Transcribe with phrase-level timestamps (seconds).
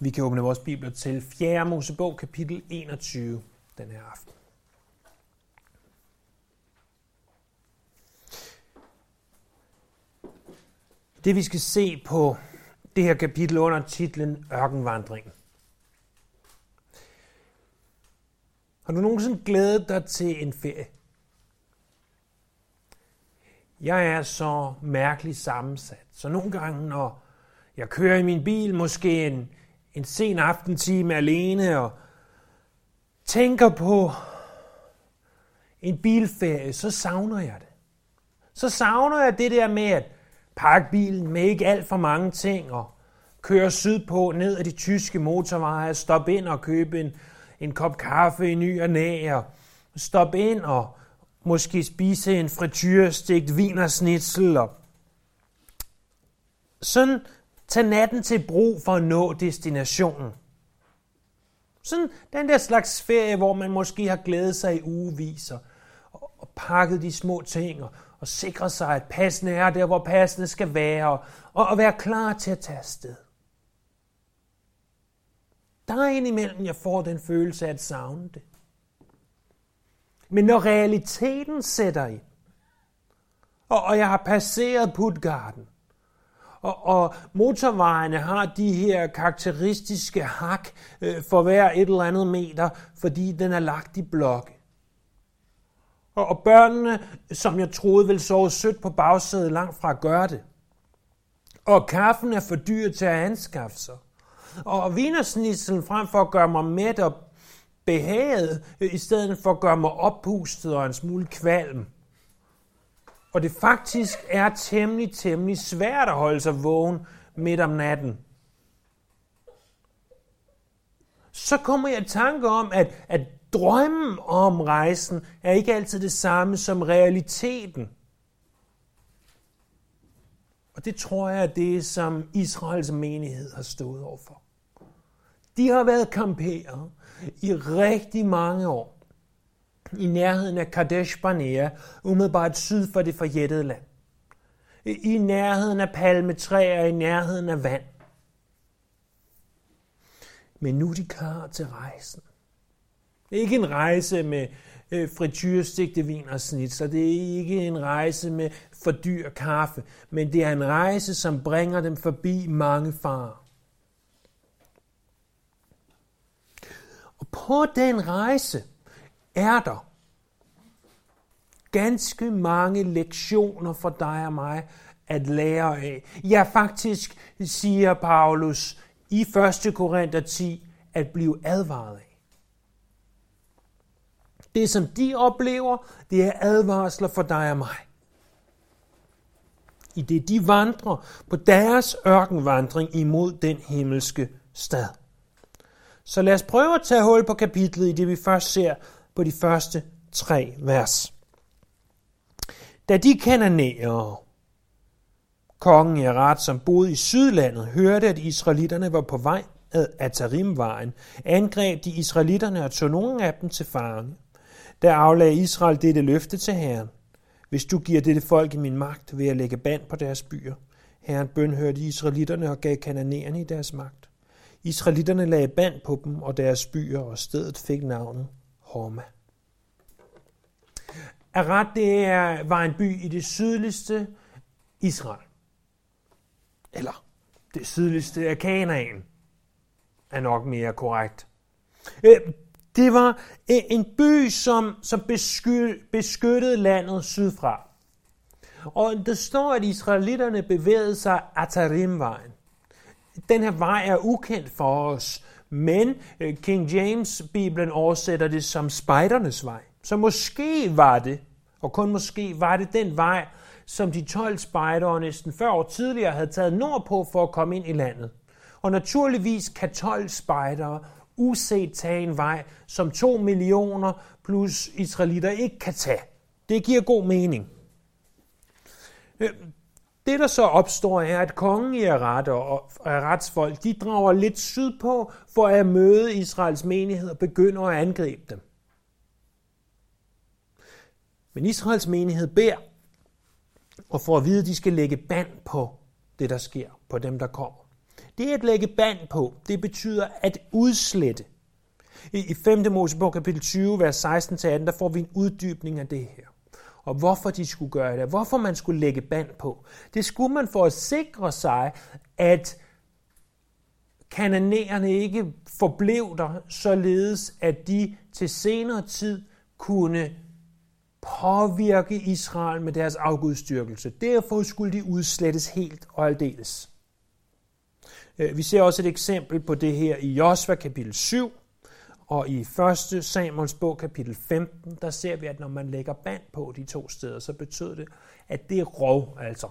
[0.00, 1.64] Vi kan åbne vores bibler til 4.
[1.64, 3.42] Mosebog, kapitel 21,
[3.78, 4.32] den her aften.
[11.24, 12.36] Det vi skal se på
[12.96, 15.32] det her kapitel under titlen Ørkenvandring.
[18.82, 20.86] Har du nogensinde glædet dig til en ferie?
[23.80, 27.22] Jeg er så mærkeligt sammensat, så nogle gange, når
[27.76, 29.50] jeg kører i min bil, måske en,
[29.96, 31.90] en sen aftentime alene, og
[33.24, 34.10] tænker på
[35.82, 37.68] en bilferie, så savner jeg det.
[38.54, 40.04] Så savner jeg det der med at
[40.56, 42.90] pakke bilen med ikke alt for mange ting, og
[43.42, 47.16] køre sydpå ned ad de tyske motorveje, stoppe ind og købe en,
[47.60, 49.44] en kop kaffe i ny og næ, og
[49.96, 50.96] stoppe ind og
[51.44, 54.70] måske spise en frityrestegt vinersnitzel, og
[56.82, 57.20] sådan
[57.68, 60.32] Tag natten til brug for at nå destinationen.
[61.82, 65.58] Sådan den der slags ferie, hvor man måske har glædet sig i ugeviser
[66.12, 70.04] og, og pakket de små ting og, og sikret sig, at passende er der, hvor
[70.04, 71.18] passende skal være,
[71.52, 73.14] og, og være klar til at tage afsted.
[75.88, 78.42] Der er indimellem, jeg får den følelse af at savne det.
[80.28, 82.22] Men når realiteten sætter ind,
[83.68, 85.68] og, og jeg har passeret Putgarden,
[86.66, 90.68] og, og motorvejene har de her karakteristiske hak
[91.00, 94.52] øh, for hver et eller andet meter, fordi den er lagt i blokke.
[96.14, 96.98] Og, og børnene,
[97.32, 100.40] som jeg troede ville sove sødt på bagsædet, langt fra at gøre det.
[101.64, 103.94] Og kaffen er for dyr til at anskaffe sig.
[104.64, 107.12] Og vinersnitselen frem for at gøre mig mæt og
[107.84, 111.86] behaget, øh, i stedet for at gøre mig oppustet og en smule kvalm.
[113.36, 116.98] Og det faktisk er temmelig, temmelig svært at holde sig vågen
[117.34, 118.18] midt om natten.
[121.32, 123.20] Så kommer jeg i tanke om, at, at
[123.52, 127.90] drømmen om rejsen er ikke altid det samme som realiteten.
[130.74, 134.42] Og det tror jeg er det, som Israels menighed har stået overfor.
[135.56, 136.90] De har været kamperet
[137.42, 138.95] i rigtig mange år
[139.98, 141.68] i nærheden af Kadesh Barnea,
[142.04, 143.82] umiddelbart syd for det forjættede land.
[144.84, 147.82] I nærheden af palmetræer, i nærheden af vand.
[150.60, 152.22] Men nu er de klar til rejsen.
[153.30, 154.48] Det er ikke en rejse med
[154.90, 159.82] øh, frityrestigte vin og snit, så det er ikke en rejse med for dyr kaffe,
[160.10, 163.46] men det er en rejse, som bringer dem forbi mange farer.
[167.18, 168.64] Og på den rejse
[169.36, 169.86] er der
[171.70, 174.68] ganske mange lektioner for dig og mig
[175.08, 176.04] at lære af.
[176.24, 178.78] Ja, faktisk siger Paulus
[179.10, 179.20] i
[179.66, 179.74] 1.
[179.74, 182.18] Korinther 10 at blive advaret af.
[184.54, 185.76] Det, som de oplever,
[186.10, 187.76] det er advarsler for dig og mig.
[189.94, 194.86] I det de vandrer på deres ørkenvandring imod den himmelske stad.
[196.04, 198.74] Så lad os prøve at tage hul på kapitlet i det, vi først ser
[199.16, 199.82] på de første
[200.12, 201.14] tre vers.
[202.88, 204.16] Da de kananæere,
[205.58, 210.92] kongen i som boede i Sydlandet, hørte, at israelitterne var på vej ad Atarimvejen,
[211.24, 214.14] angreb de israelitterne og tog nogle af dem til fange.
[214.82, 216.88] Der aflagde Israel dette løfte til Herren.
[217.48, 220.54] Hvis du giver dette folk i min magt, vil jeg lægge band på deres byer.
[221.00, 224.08] Herren bønhørte israelitterne og gav kananæerne i deres magt.
[224.62, 228.26] Israelitterne lagde band på dem og deres byer, og stedet fik navnet
[228.76, 229.02] Horma.
[231.34, 234.06] Arad det er, var en by i det sydligste
[234.80, 235.26] Israel.
[236.72, 237.04] Eller
[237.54, 239.04] det sydligste af Kanaan
[240.10, 241.26] er nok mere korrekt.
[242.04, 242.20] Øh,
[242.76, 243.08] det var
[243.50, 245.00] øh, en by, som, som
[245.92, 247.68] beskyttede landet sydfra.
[248.64, 252.32] Og der står, at israelitterne bevægede sig Atarimvejen.
[253.28, 258.70] Den her vej er ukendt for os, men øh, King James Bibelen oversætter det som
[258.70, 259.60] spejdernes vej.
[259.82, 261.20] Så måske var det,
[261.60, 263.26] og kun måske var det den vej,
[263.66, 267.66] som de 12 spejdere næsten 40 år tidligere havde taget nordpå for at komme ind
[267.66, 268.10] i landet.
[268.62, 270.80] Og naturligvis kan 12 spejdere
[271.16, 273.92] uset tage en vej, som 2 millioner
[274.24, 276.00] plus israelitter ikke kan tage.
[276.48, 277.48] Det giver god mening.
[279.20, 279.30] Øh,
[280.06, 285.12] det, der så opstår, er, at kongen i Arad og retsfolk, de drager lidt sydpå
[285.34, 288.40] for at møde Israels menighed og begynder at angribe dem.
[291.34, 292.56] Men Israels menighed beder
[293.88, 295.70] og får at vide, at de skal lægge band på
[296.18, 297.68] det, der sker, på dem, der kommer.
[298.18, 299.34] Det at lægge band på.
[299.48, 301.24] Det betyder at udslette.
[302.12, 302.72] I 5.
[302.72, 306.35] Mosebog kapitel 20, vers 16-18, der får vi en uddybning af det her.
[306.86, 309.64] Og hvorfor de skulle gøre det, hvorfor man skulle lægge band på.
[309.94, 311.72] Det skulle man for at sikre sig,
[312.18, 312.56] at
[314.10, 319.22] kananæerne ikke forblev der, således at de til senere tid
[319.58, 320.10] kunne
[321.20, 323.90] påvirke Israel med deres afgudstyrkelse.
[323.90, 326.70] Derfor skulle de udslettes helt og aldeles.
[328.18, 331.32] Øh, vi ser også et eksempel på det her i Josva kapitel 7,
[332.06, 333.04] og i 1.
[333.04, 336.88] Samuels bog kapitel 15, der ser vi, at når man lægger band på de to
[336.88, 337.88] steder, så betyder det,
[338.28, 339.48] at det er rov, altså.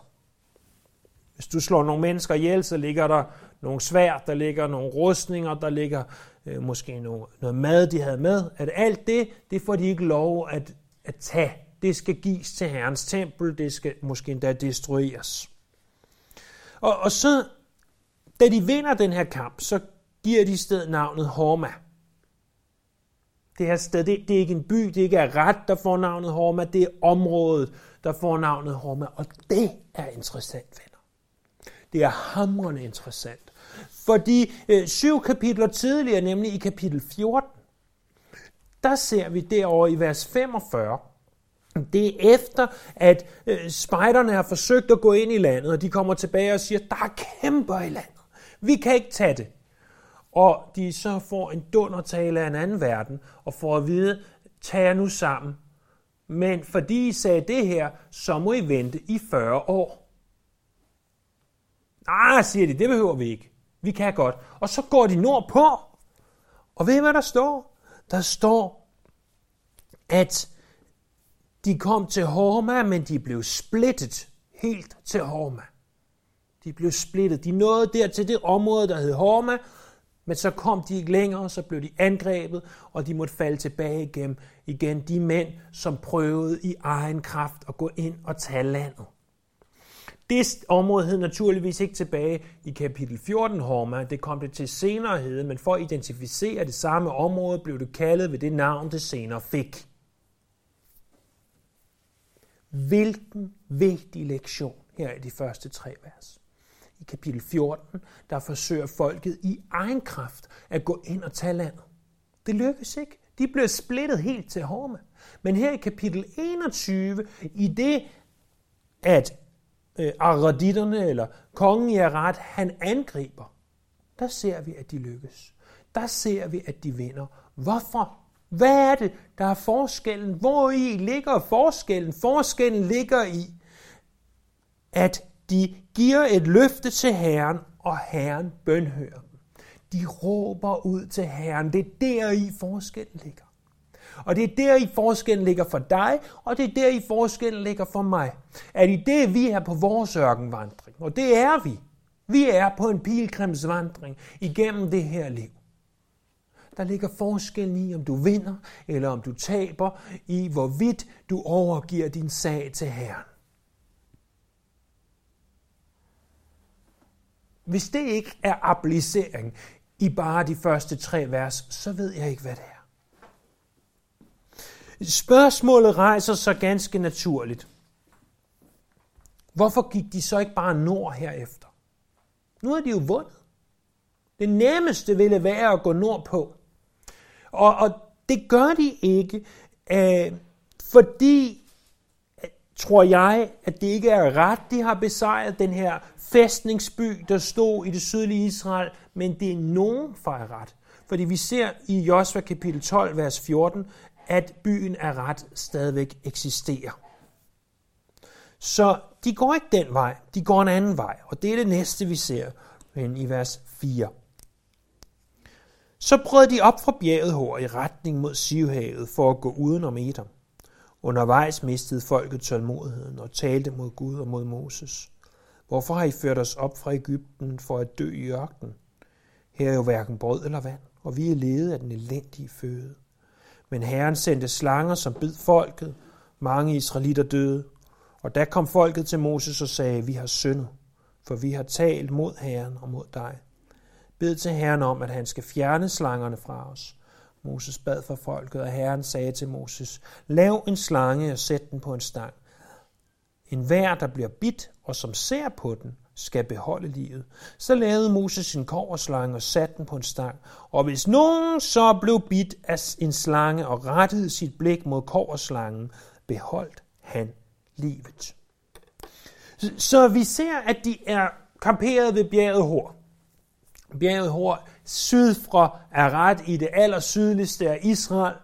[1.36, 3.24] Hvis du slår nogle mennesker ihjel, så ligger der
[3.62, 6.04] nogle svær, der ligger nogle rustninger, der ligger
[6.46, 8.44] øh, måske noget, noget mad, de havde med.
[8.58, 10.74] At alt det, det får de ikke lov at,
[11.06, 11.54] at tage.
[11.82, 15.50] Det skal gives til Herrens tempel, det skal måske endda destrueres.
[16.82, 17.44] Og, og så,
[18.40, 19.80] da de vinder den her kamp, så
[20.24, 21.74] giver de sted navnet Horma.
[23.58, 26.32] Det her sted, det, det er ikke en by, det er ret, der får navnet
[26.32, 27.74] Horma, det er området,
[28.04, 29.06] der får navnet Horma.
[29.16, 31.00] Og det er interessant, venner.
[31.94, 33.54] Det er hamrende interessant.
[34.06, 37.50] Fordi øh, syv kapitler tidligere, nemlig i kapitel 14,
[38.84, 40.98] der ser vi derovre i vers 45,
[41.94, 45.90] det er efter, at øh, spejderne har forsøgt at gå ind i landet, og de
[45.90, 48.22] kommer tilbage og siger, der er kæmper i landet.
[48.62, 49.48] Vi kan ikke tage det.
[50.36, 54.24] Og de så får en dundertale af en anden verden, og får at vide,
[54.62, 55.58] tag jer nu sammen.
[56.28, 60.10] Men fordi I sagde det her, så må I vente i 40 år.
[62.08, 63.52] Nej, siger de, det behøver vi ikke.
[63.82, 64.36] Vi kan godt.
[64.60, 65.66] Og så går de nordpå.
[66.76, 67.78] Og ved I, hvad der står?
[68.12, 68.90] Der står,
[70.10, 70.50] at
[71.66, 75.62] de kom til Horma, men de blev splittet helt til Horma.
[76.64, 77.44] De blev splittet.
[77.44, 79.58] De nåede der til det område, der hed Horma,
[80.26, 82.62] men så kom de ikke længere, så blev de angrebet,
[82.92, 84.40] og de måtte falde tilbage igen.
[84.66, 89.06] Igen de mænd, som prøvede i egen kraft at gå ind og tage landet.
[90.30, 95.18] Det område hed naturligvis ikke tilbage i kapitel 14 Horma, det kom det til senere
[95.18, 99.02] hed, men for at identificere det samme område blev det kaldet ved det navn, det
[99.02, 99.88] senere fik.
[102.70, 106.42] Hvilken vigtig lektion her i de første tre vers.
[107.08, 111.84] Kapitel 14, der forsøger folket i egen kraft at gå ind og tage landet.
[112.46, 113.20] Det lykkes ikke.
[113.38, 114.98] De blev splittet helt til Horma.
[115.42, 118.04] Men her i kapitel 21, i det,
[119.04, 119.34] at
[120.00, 123.54] øh, araditterne eller kongen i Arad, han angriber,
[124.20, 125.54] der ser vi, at de lykkes.
[125.96, 127.26] Der ser vi, at de vinder.
[127.56, 128.18] Hvorfor?
[128.50, 130.34] Hvad er det, der er forskellen?
[130.34, 132.14] Hvor i ligger forskellen?
[132.14, 133.54] Forskellen ligger i,
[134.92, 139.40] at de giver et løfte til Herren, og Herren bønhører dem.
[139.94, 141.74] De råber ud til Herren.
[141.74, 143.44] Det er der i forskellen ligger.
[144.26, 147.64] Og det er der i forskellen ligger for dig, og det er der i forskellen
[147.64, 148.32] ligger for mig.
[148.74, 151.80] At i det vi er på vores ørkenvandring, og det er vi.
[152.28, 155.50] Vi er på en pilgrimsvandring igennem det her liv.
[156.78, 158.56] Der ligger forskellen i, om du vinder
[158.88, 159.90] eller om du taber,
[160.28, 163.35] i hvorvidt du overgiver din sag til Herren.
[167.66, 169.54] Hvis det ikke er applicering
[170.00, 172.76] i bare de første tre vers, så ved jeg ikke, hvad det er.
[175.02, 177.68] Spørgsmålet rejser sig ganske naturligt.
[179.54, 181.68] Hvorfor gik de så ikke bare nord herefter?
[182.62, 183.34] Nu har de jo vundet.
[184.40, 186.56] Det nemmeste ville være at gå nordpå.
[187.52, 187.92] Og, og
[188.30, 189.46] det gør de ikke,
[189.92, 190.32] øh,
[190.92, 191.64] fordi,
[192.76, 196.00] tror jeg, at det ikke er ret, de har besejret den her
[196.32, 200.50] fæstningsby, der stod i det sydlige Israel, men det er nogen fejret.
[200.50, 200.76] ret.
[201.08, 203.86] Fordi vi ser i Josva kapitel 12, vers 14,
[204.28, 207.00] at byen er ret stadigvæk eksisterer.
[208.60, 211.68] Så de går ikke den vej, de går en anden vej, og det er det
[211.68, 212.52] næste, vi ser
[212.96, 214.10] men i vers 4.
[216.00, 219.98] Så brød de op fra bjerget hår i retning mod Sivhavet for at gå udenom
[219.98, 220.28] Edom.
[221.04, 225.12] Undervejs mistede folket tålmodigheden og talte mod Gud og mod Moses.
[225.68, 228.76] Hvorfor har I ført os op fra Ægypten for at dø i ørkenen?
[229.52, 232.96] Her er jo hverken brød eller vand, og vi er ledet af den elendige føde.
[233.70, 235.96] Men Herren sendte slanger, som bid folket.
[236.40, 237.64] Mange israelitter døde.
[238.22, 240.68] Og da kom folket til Moses og sagde, vi har syndet,
[241.28, 243.38] for vi har talt mod Herren og mod dig.
[244.20, 246.96] Bed til Herren om, at han skal fjerne slangerne fra os.
[247.44, 251.80] Moses bad for folket, og Herren sagde til Moses, lav en slange og sæt den
[251.80, 252.34] på en stang.
[253.50, 257.26] En hver, der bliver bit og som ser på den, skal beholde livet.
[257.58, 260.36] Så lavede Moses sin koverslange og satte den på en stang.
[260.72, 265.92] Og hvis nogen så blev bit af en slange og rettede sit blik mod koverslangen,
[266.28, 267.32] beholdt han
[267.76, 268.36] livet.
[269.78, 271.28] Så vi ser, at de er
[271.62, 272.96] kamperet ved bjerget Hor.
[274.00, 278.36] Bjerget Hor syd fra Arad i det aller sydligste af Israel,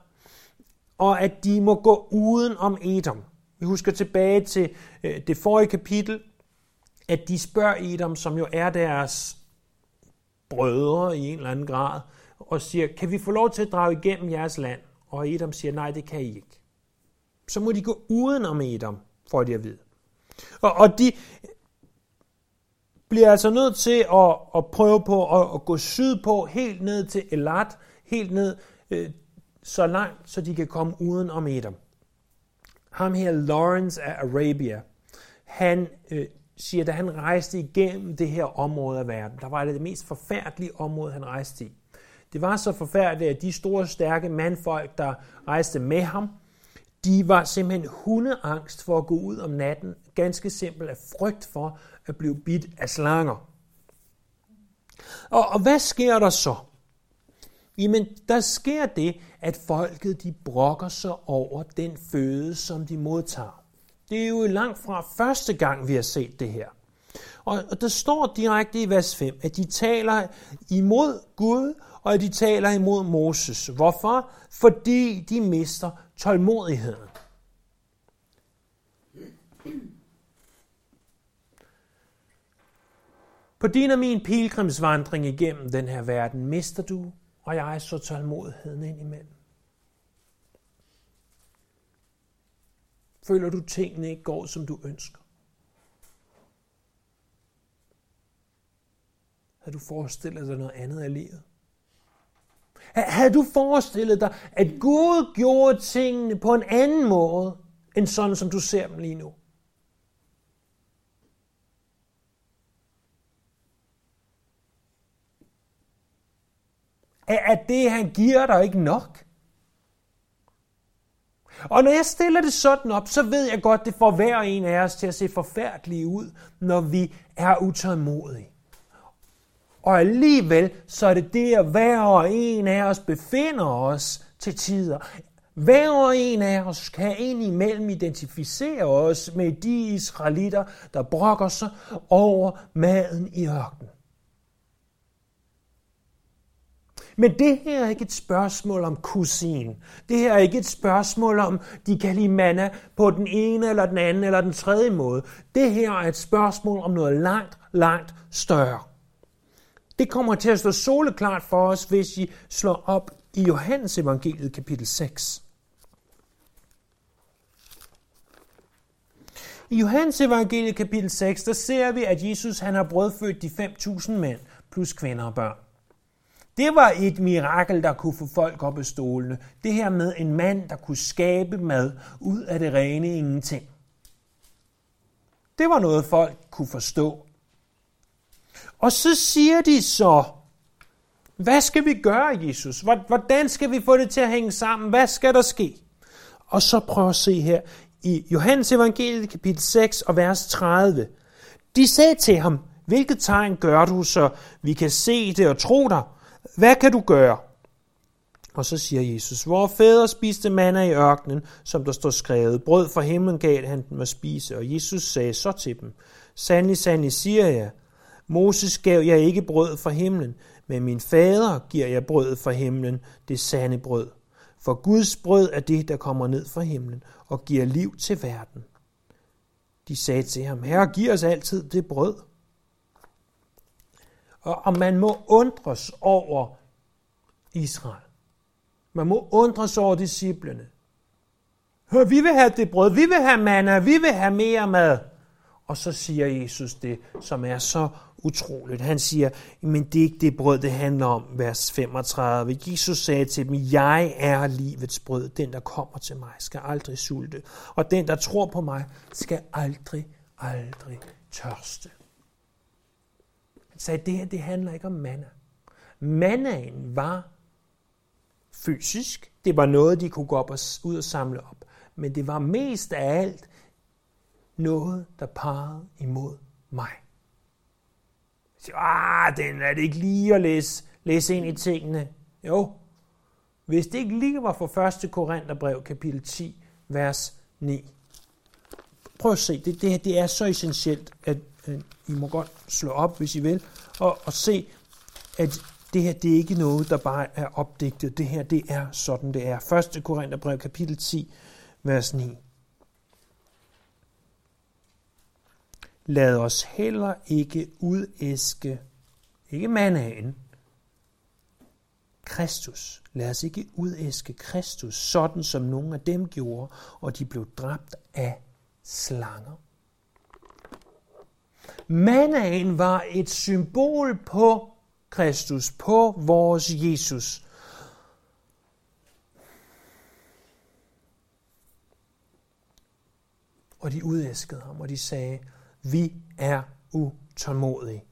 [0.98, 3.24] og at de må gå uden om Edom.
[3.62, 4.70] Vi husker tilbage til
[5.04, 6.20] øh, det forrige kapitel,
[7.08, 9.38] at de spørger Edom, som jo er deres
[10.50, 12.02] brødre i en eller anden grad,
[12.40, 14.80] og siger, kan vi få lov til at drage igennem jeres land?
[15.08, 16.62] Og Edom siger, nej, det kan I ikke.
[17.48, 18.98] Så må de gå uden om Edom,
[19.32, 19.78] for de at vide.
[20.62, 21.12] Og, og de
[23.10, 27.24] bliver altså nødt til at, at prøve på at, at gå sydpå, helt ned til
[27.32, 28.58] Elat, helt ned
[28.92, 29.10] øh,
[29.64, 31.76] så langt, så de kan komme uden om Edom.
[32.92, 34.82] Ham her, Lawrence af Arabia,
[35.46, 36.26] han øh,
[36.58, 40.08] siger, da han rejste igennem det her område af verden, der var det det mest
[40.08, 41.72] forfærdelige område, han rejste i.
[42.34, 45.14] Det var så forfærdeligt, at de store, stærke mandfolk, der
[45.48, 46.30] rejste med ham,
[47.06, 51.80] de var simpelthen hundeangst for at gå ud om natten, ganske simpelt af frygt for
[52.06, 53.50] at blive bidt af slanger.
[55.30, 56.56] Og, og hvad sker der så?
[57.78, 63.64] Jamen, der sker det, at folket de brokker sig over den føde, som de modtager.
[64.10, 66.68] Det er jo langt fra første gang, vi har set det her.
[67.46, 70.28] Og, og der står direkte i vers 5, at de taler
[70.70, 73.68] imod Gud, og at de taler imod Moses.
[73.68, 74.30] Hvorfor?
[74.52, 77.10] Fordi de mister tålmodigheden.
[83.60, 88.84] På din og min pilgrimsvandring igennem den her verden mister du og jeg så tålmodigheden
[88.84, 89.36] ind imellem.
[93.28, 95.22] Føler du tingene ikke går, som du ønsker?
[99.60, 101.44] Har du forestillet dig noget andet af livet?
[102.96, 107.58] Havde du forestillet dig, at Gud gjorde tingene på en anden måde,
[107.96, 109.34] end sådan, som du ser dem lige nu?
[117.36, 119.24] Er det, han giver dig, ikke nok?
[121.70, 124.66] Og når jeg stiller det sådan op, så ved jeg godt, det får hver en
[124.66, 128.50] af os til at se forfærdelige ud, når vi er utålmodige.
[129.84, 135.00] Og alligevel, så er det der, hver og en af os befinder os til tider.
[135.54, 141.70] Hver og en af os kan indimellem identificere os med de israelitter, der brokker sig
[142.10, 143.91] over maden i ørkenen.
[147.18, 149.76] Men det her er ikke et spørgsmål om kusin.
[150.10, 153.86] Det her er ikke et spørgsmål om, de kan lide manna på den ene eller
[153.86, 155.24] den anden eller den tredje måde.
[155.56, 158.80] Det her er et spørgsmål om noget langt, langt større.
[160.00, 164.54] Det kommer til at stå soleklart for os, hvis I slår op i Johannes evangeliet
[164.54, 165.44] kapitel 6.
[169.70, 174.12] I Johannes evangeliet kapitel 6, der ser vi, at Jesus han har brødfødt de 5.000
[174.12, 174.40] mænd
[174.72, 175.71] plus kvinder og børn.
[176.62, 179.38] Det var et mirakel, der kunne få folk op af stolene.
[179.64, 183.64] Det her med en mand, der kunne skabe mad ud af det rene ingenting.
[185.58, 187.26] Det var noget, folk kunne forstå.
[188.80, 190.24] Og så siger de så,
[191.36, 192.82] hvad skal vi gøre, Jesus?
[193.08, 194.90] Hvordan skal vi få det til at hænge sammen?
[194.90, 195.76] Hvad skal der ske?
[196.48, 197.62] Og så prøv at se her
[198.04, 201.08] i Johannes evangeliet kapitel 6 og vers 30.
[201.76, 204.30] De sagde til ham, hvilket tegn gør du, så
[204.62, 206.02] vi kan se det og tro dig?
[206.56, 207.38] Hvad kan du gøre?
[208.54, 212.90] Og så siger Jesus, vor fædre spiste manna i ørkenen, som der står skrevet, brød
[212.90, 214.58] fra himlen gav han dem at spise.
[214.58, 215.94] Og Jesus sagde så til dem,
[216.36, 217.70] sandelig, sandelig siger jeg,
[218.28, 220.36] Moses gav jeg ikke brød fra himlen,
[220.68, 224.08] men min fader giver jeg brød fra himlen, det sande brød.
[224.62, 228.64] For Guds brød er det, der kommer ned fra himlen og giver liv til verden.
[229.88, 232.16] De sagde til ham, Herre, giv os altid det brød.
[234.42, 236.56] Og man må undres over
[237.54, 238.04] Israel.
[238.94, 240.68] Man må undres over disciplene.
[241.92, 245.00] Hør, vi vil have det brød, vi vil have manna, vi vil have mere mad.
[245.68, 248.82] Og så siger Jesus det, som er så utroligt.
[248.82, 249.30] Han siger,
[249.62, 252.58] men det er ikke det brød, det handler om, vers 35.
[252.68, 255.30] Jesus sagde til dem, jeg er livets brød.
[255.30, 257.42] Den, der kommer til mig, skal aldrig sulte.
[257.76, 260.08] Og den, der tror på mig, skal aldrig,
[260.38, 261.00] aldrig
[261.32, 261.90] tørste
[263.82, 265.28] sagde, det her det handler ikke om manna.
[266.00, 267.30] Mannaen var
[268.54, 269.32] fysisk.
[269.46, 271.66] Det var noget, de kunne gå op og ud og samle op.
[271.96, 273.50] Men det var mest af alt
[274.58, 276.38] noget, der pegede imod
[276.70, 276.92] mig.
[278.58, 282.08] Så, ah, den er det ikke lige at læse, læse ind i tingene.
[282.44, 282.74] Jo,
[283.66, 285.12] hvis det ikke lige var for 1.
[285.12, 287.92] Korintherbrev, kapitel 10, vers 9.
[289.20, 291.38] Prøv at se, det, det, det er så essentielt, at
[291.68, 293.64] Øh, I må godt slå op, hvis I vil,
[294.00, 294.68] og, og se,
[295.38, 295.62] at
[295.94, 298.18] det her, det er ikke noget, der bare er opdigtet.
[298.18, 299.74] Det her, det er sådan, det er.
[299.98, 300.04] 1.
[300.04, 301.34] Korintherbrev, kapitel 10,
[301.84, 302.38] vers 9.
[306.06, 308.82] Lad os heller ikke udæske,
[309.50, 310.36] ikke mandagen,
[312.26, 313.04] Kristus.
[313.14, 317.96] Lad os ikke udæske Kristus, sådan som nogle af dem gjorde, og de blev dræbt
[318.14, 318.42] af
[318.84, 319.62] slanger.
[321.88, 324.74] Mandagen var et symbol på
[325.10, 327.46] Kristus, på vores Jesus.
[333.80, 335.40] Og de udæskede ham, og de sagde,
[335.84, 336.62] vi er
[336.94, 338.04] utålmodige.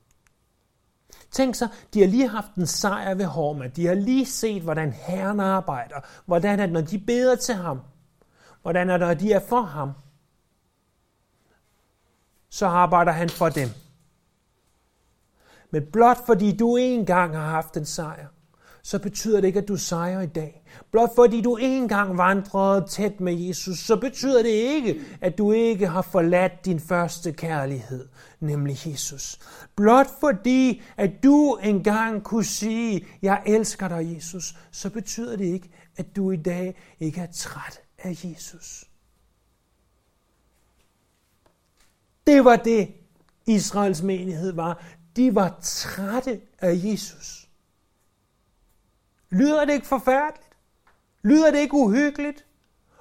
[1.31, 3.67] Tænk så, de har lige haft en sejr ved Horma.
[3.67, 5.95] De har lige set, hvordan Herren arbejder.
[6.25, 7.81] Hvordan at når de beder til ham,
[8.61, 9.91] hvordan at når de er for ham,
[12.49, 13.69] så arbejder han for dem.
[15.71, 18.27] Men blot fordi du engang har haft en sejr,
[18.83, 20.63] så betyder det ikke, at du sejrer i dag.
[20.91, 25.87] Blot fordi du engang vandrede tæt med Jesus, så betyder det ikke, at du ikke
[25.87, 28.07] har forladt din første kærlighed,
[28.39, 29.39] nemlig Jesus.
[29.75, 35.69] Blot fordi, at du engang kunne sige, jeg elsker dig, Jesus, så betyder det ikke,
[35.97, 38.88] at du i dag ikke er træt af Jesus.
[42.29, 42.93] Det var det,
[43.45, 44.83] Israels menighed var.
[45.15, 47.49] De var trætte af Jesus.
[49.29, 50.49] Lyder det ikke forfærdeligt?
[51.21, 52.45] Lyder det ikke uhyggeligt?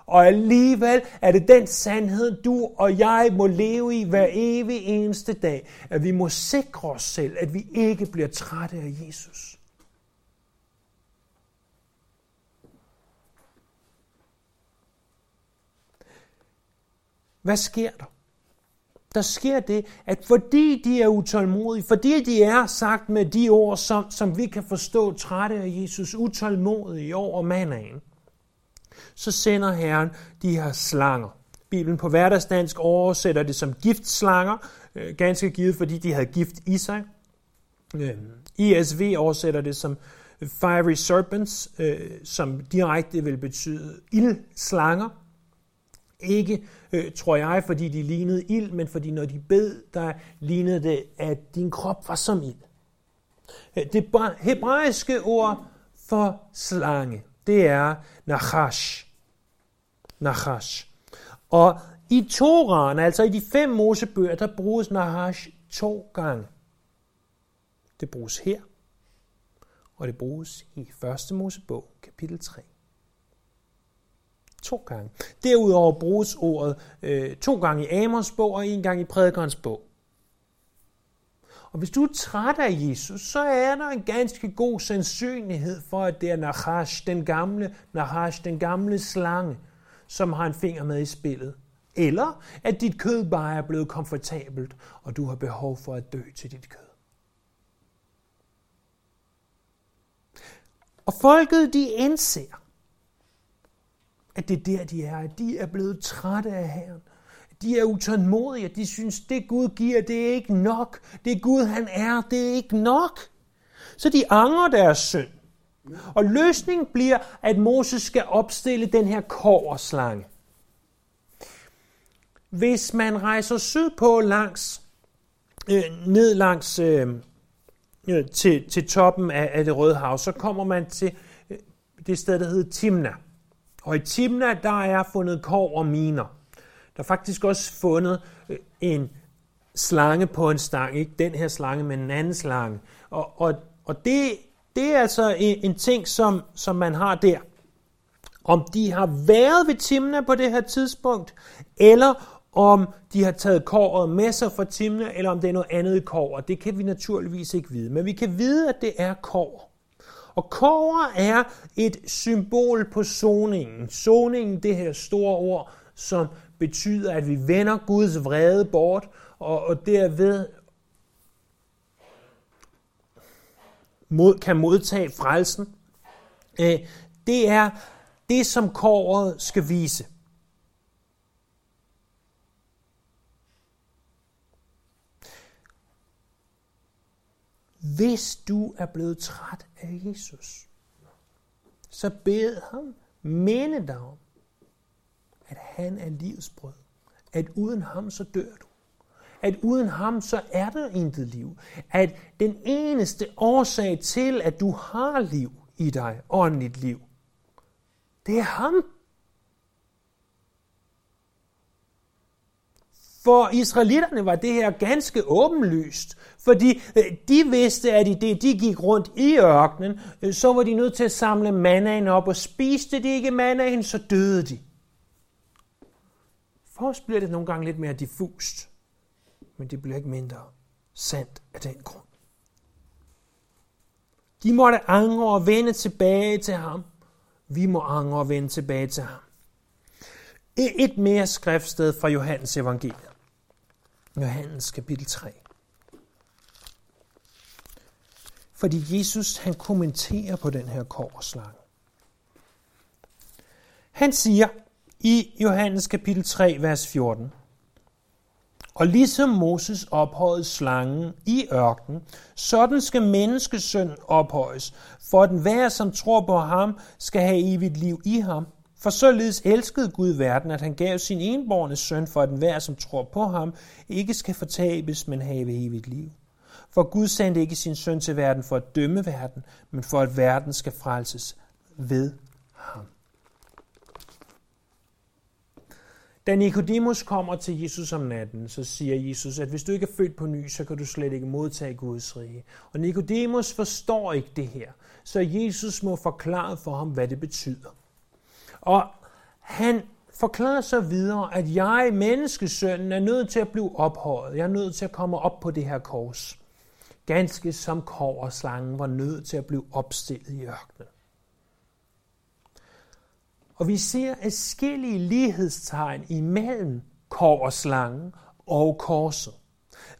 [0.06, 5.32] Og alligevel er det den sandhed, du og jeg må leve i hver evig eneste
[5.32, 9.58] dag, at vi må sikre os selv, at vi ikke bliver trætte af Jesus.
[17.42, 18.17] Hvad sker der?
[19.14, 23.76] Der sker det, at fordi de er utålmodige, fordi de er sagt med de ord,
[23.76, 28.00] som, som vi kan forstå trætte af Jesus, utålmodige over mandagen,
[29.14, 30.10] så sender Herren
[30.42, 31.28] de her slanger.
[31.70, 34.56] Bibelen på hverdagsdansk oversætter det som giftslanger,
[34.94, 37.02] øh, ganske givet, fordi de havde gift i sig.
[37.94, 38.10] Øh,
[38.58, 39.96] ESV ISV oversætter det som
[40.42, 45.08] fiery serpents, øh, som direkte vil betyde ildslanger.
[46.20, 50.82] Ikke, øh, tror jeg, fordi de lignede ild, men fordi når de bed, der lignede
[50.82, 52.62] det, at din krop var som ild.
[53.76, 57.94] Øh, det hebraiske ord for slange, det er
[58.26, 59.06] nachash.
[60.20, 60.90] Nachash.
[61.50, 66.46] Og i Toran, altså i de fem Mosebøger, der bruges nahash to gange.
[68.00, 68.60] Det bruges her,
[69.96, 70.80] og det bruges i
[71.30, 71.36] 1.
[71.36, 72.62] Mosebog, kapitel 3
[74.62, 75.10] to gange.
[75.44, 79.82] Derudover bruges ordet øh, to gange i Amos bog og en gang i prædikernes bog.
[81.72, 86.04] Og hvis du er træt af Jesus, så er der en ganske god sandsynlighed for,
[86.04, 89.58] at det er Nahash, den gamle Nahash, den gamle slange,
[90.06, 91.54] som har en finger med i spillet.
[91.96, 96.22] Eller at dit kød bare er blevet komfortabelt, og du har behov for at dø
[96.36, 96.88] til dit kød.
[101.06, 102.60] Og folket de indser,
[104.38, 105.18] at det er der, de er.
[105.18, 107.02] At de er blevet trætte af Herren.
[107.62, 111.00] De er utålmodige, de synes, det Gud giver, det er ikke nok.
[111.24, 113.20] Det Gud, han er, det er ikke nok.
[113.96, 115.28] Så de angrer deres synd.
[116.14, 120.24] Og løsningen bliver, at Moses skal opstille den her korslange.
[122.50, 124.82] Hvis man rejser sydpå langs,
[125.70, 127.08] øh, ned langs øh,
[128.08, 131.12] øh, til, til toppen af, af det Røde Hav, så kommer man til
[131.50, 131.58] øh,
[132.06, 133.14] det sted, der hedder Timna.
[133.82, 136.24] Og i Timna, der er fundet kov og miner.
[136.96, 139.10] Der er faktisk også fundet øh, en
[139.74, 140.98] slange på en stang.
[140.98, 142.80] Ikke den her slange, men en anden slange.
[143.10, 144.30] Og, og, og det,
[144.76, 147.38] det er altså en, en ting, som, som man har der.
[148.44, 151.34] Om de har været ved Timna på det her tidspunkt,
[151.76, 155.68] eller om de har taget kåret med sig fra Timna, eller om det er noget
[155.70, 156.40] andet i kår.
[156.40, 157.90] Det kan vi naturligvis ikke vide.
[157.90, 159.67] Men vi kan vide, at det er kår.
[160.38, 161.44] Og kover er
[161.76, 163.90] et symbol på soningen.
[163.90, 166.26] Soningen, det her store ord, som
[166.58, 170.48] betyder, at vi vender Guds vrede bort, og, og derved
[174.08, 175.74] mod, kan modtage frelsen.
[176.60, 176.78] Øh,
[177.26, 177.70] det er
[178.28, 180.06] det, som kåret skal vise.
[187.96, 190.68] Hvis du er blevet træt af Jesus,
[191.90, 194.16] så bed ham minde dig om,
[195.48, 196.72] at han er livets brød.
[197.32, 198.66] At uden ham, så dør du.
[199.42, 201.58] At uden ham, så er der intet liv.
[201.90, 207.00] At den eneste årsag til, at du har liv i dig, åndeligt liv,
[208.26, 208.84] det er ham.
[213.28, 218.58] For israelitterne var det her ganske åbenlyst, fordi øh, de vidste, at i det, de
[218.58, 222.36] gik rundt i ørkenen, øh, så var de nødt til at samle mannaen op, og
[222.36, 224.58] spiste de ikke mannaen, så døde de.
[226.74, 228.68] For os bliver det nogle gange lidt mere diffust,
[229.58, 230.38] men det bliver ikke mindre
[230.94, 232.06] sandt af den grund.
[234.42, 236.84] De måtte angre og vende tilbage til ham.
[237.48, 239.20] Vi må angre og vende tilbage til ham.
[240.56, 243.07] Et mere skriftsted fra Johannes evangeliet.
[244.22, 245.32] Johannes kapitel 3.
[248.52, 251.58] Fordi Jesus han kommenterer på den her korslange.
[253.90, 254.48] Han siger
[255.00, 257.32] i Johannes kapitel 3, vers 14,
[258.74, 262.02] og ligesom Moses ophøjede slangen i ørkenen,
[262.34, 264.74] sådan skal menneskesøn ophøjes,
[265.10, 268.46] for at hver, som tror på ham, skal have evigt liv i ham.
[268.78, 272.76] For således elskede Gud verden, at han gav sin enborne søn, for at enhver, som
[272.76, 273.54] tror på ham,
[273.88, 276.10] ikke skal fortabes, men have evigt liv.
[276.70, 280.16] For Gud sendte ikke sin søn til verden for at dømme verden, men for at
[280.16, 281.36] verden skal frelses
[281.76, 282.12] ved
[282.52, 282.84] ham.
[286.26, 289.96] Da Nikodemus kommer til Jesus om natten, så siger Jesus, at hvis du ikke er
[289.96, 292.44] født på ny, så kan du slet ikke modtage Guds rige.
[292.72, 294.72] Og Nikodemus forstår ikke det her,
[295.04, 297.77] så Jesus må forklare for ham, hvad det betyder.
[298.60, 298.82] Og
[299.40, 299.82] han
[300.14, 304.36] forklarer så videre, at jeg, menneskesønnen, er nødt til at blive ophøjet.
[304.36, 306.38] Jeg er nødt til at komme op på det her kors.
[307.06, 310.88] Ganske som koverslangen var nødt til at blive opstillet i ørkenen.
[313.54, 317.50] Og vi ser forskellige lighedstegn imellem kov
[318.46, 319.32] og korset.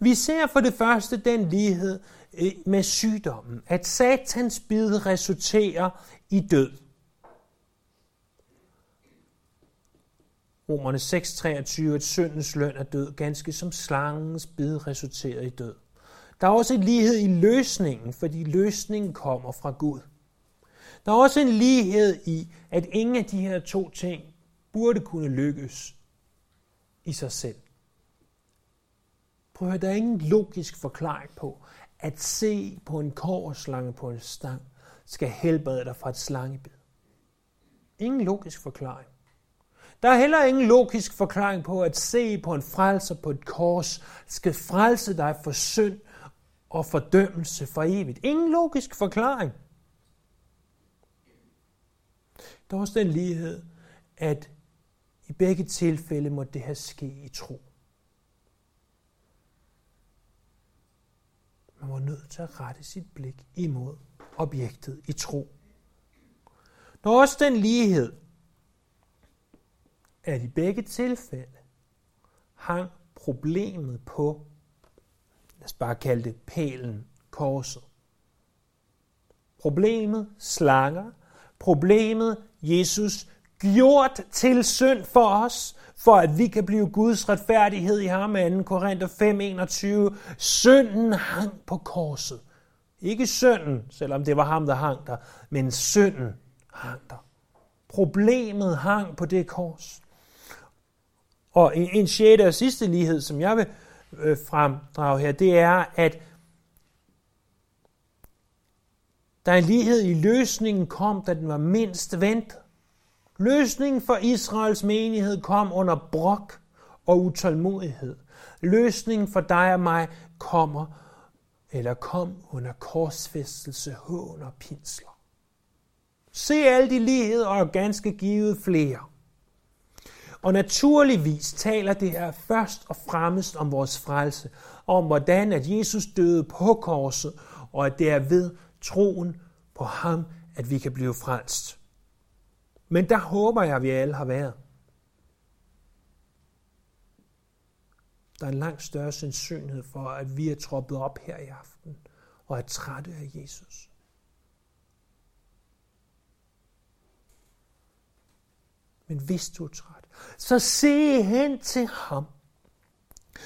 [0.01, 2.01] Vi ser for det første den lighed
[2.33, 5.91] eh, med sygdommen, at satans bid resulterer
[6.31, 6.88] i død.
[10.69, 15.75] Romerne 6:23, at syndens løn er død, ganske som slangens bid resulterer i død.
[16.41, 20.01] Der er også en lighed i løsningen, fordi løsningen kommer fra Gud.
[21.07, 24.23] Der er også en lighed i, at ingen af de her to ting
[24.73, 25.97] burde kunne lykkes
[27.05, 27.57] i sig selv.
[29.55, 31.65] Prøv at høre, der er ingen logisk forklaring på,
[31.99, 34.63] at se på en korslange på en stang
[35.07, 36.73] skal helbrede dig fra et slangebid.
[37.99, 39.09] Ingen logisk forklaring.
[40.03, 44.05] Der er heller ingen logisk forklaring på, at se på en frelser på et kors
[44.27, 46.01] skal frelse dig for synd
[46.71, 48.21] og fordømmelse for evigt.
[48.23, 49.53] Ingen logisk forklaring.
[52.71, 53.63] Der er også den lighed,
[54.17, 54.51] at
[55.27, 57.63] i begge tilfælde må det her ske i tro.
[61.81, 63.97] Man var nødt til at rette sit blik imod
[64.37, 65.55] objektet i tro.
[67.05, 68.13] Der er også den lighed,
[70.33, 71.59] at i begge tilfælde
[72.55, 74.47] hang problemet på,
[75.59, 77.83] lad os bare kalde det pælen, korset.
[79.61, 81.11] Problemet, slanger,
[81.59, 88.07] problemet, Jesus gjort til synd for os, for at vi kan blive Guds retfærdighed i
[88.07, 88.63] ham, 2.
[88.63, 90.17] Korinther 5:21.
[90.39, 92.41] Synden hang på korset.
[93.01, 95.17] Ikke synden, selvom det var ham, der hang der,
[95.51, 96.35] men synden
[96.73, 97.25] hang der.
[97.89, 100.03] Problemet hang på det kors.
[101.59, 103.67] Og en, en sjette og sidste lighed, som jeg vil
[104.13, 106.19] øh, fremdrage her, det er, at
[109.47, 112.59] der er en lighed i løsningen kom, da den var mindst ventet.
[113.39, 116.61] Løsningen for Israels menighed kom under brok
[117.07, 118.17] og utålmodighed.
[118.61, 120.87] Løsningen for dig og mig kommer,
[121.71, 125.19] eller kom under korsfæstelse, hån og pinsler.
[126.33, 128.99] Se alle de ligheder og ganske givet flere.
[130.43, 134.51] Og naturligvis taler det her først og fremmest om vores frelse,
[134.87, 137.33] om hvordan at Jesus døde på korset,
[137.73, 139.41] og at det er ved troen
[139.75, 140.25] på ham,
[140.57, 141.81] at vi kan blive frelst.
[142.89, 144.55] Men der håber jeg, at vi alle har været.
[148.41, 151.97] Der er en langt større sandsynlighed for, at vi er troppet op her i aften
[152.47, 153.91] og er trætte af Jesus.
[159.09, 160.05] Men hvis du er træt,
[160.39, 162.25] så se hen til ham.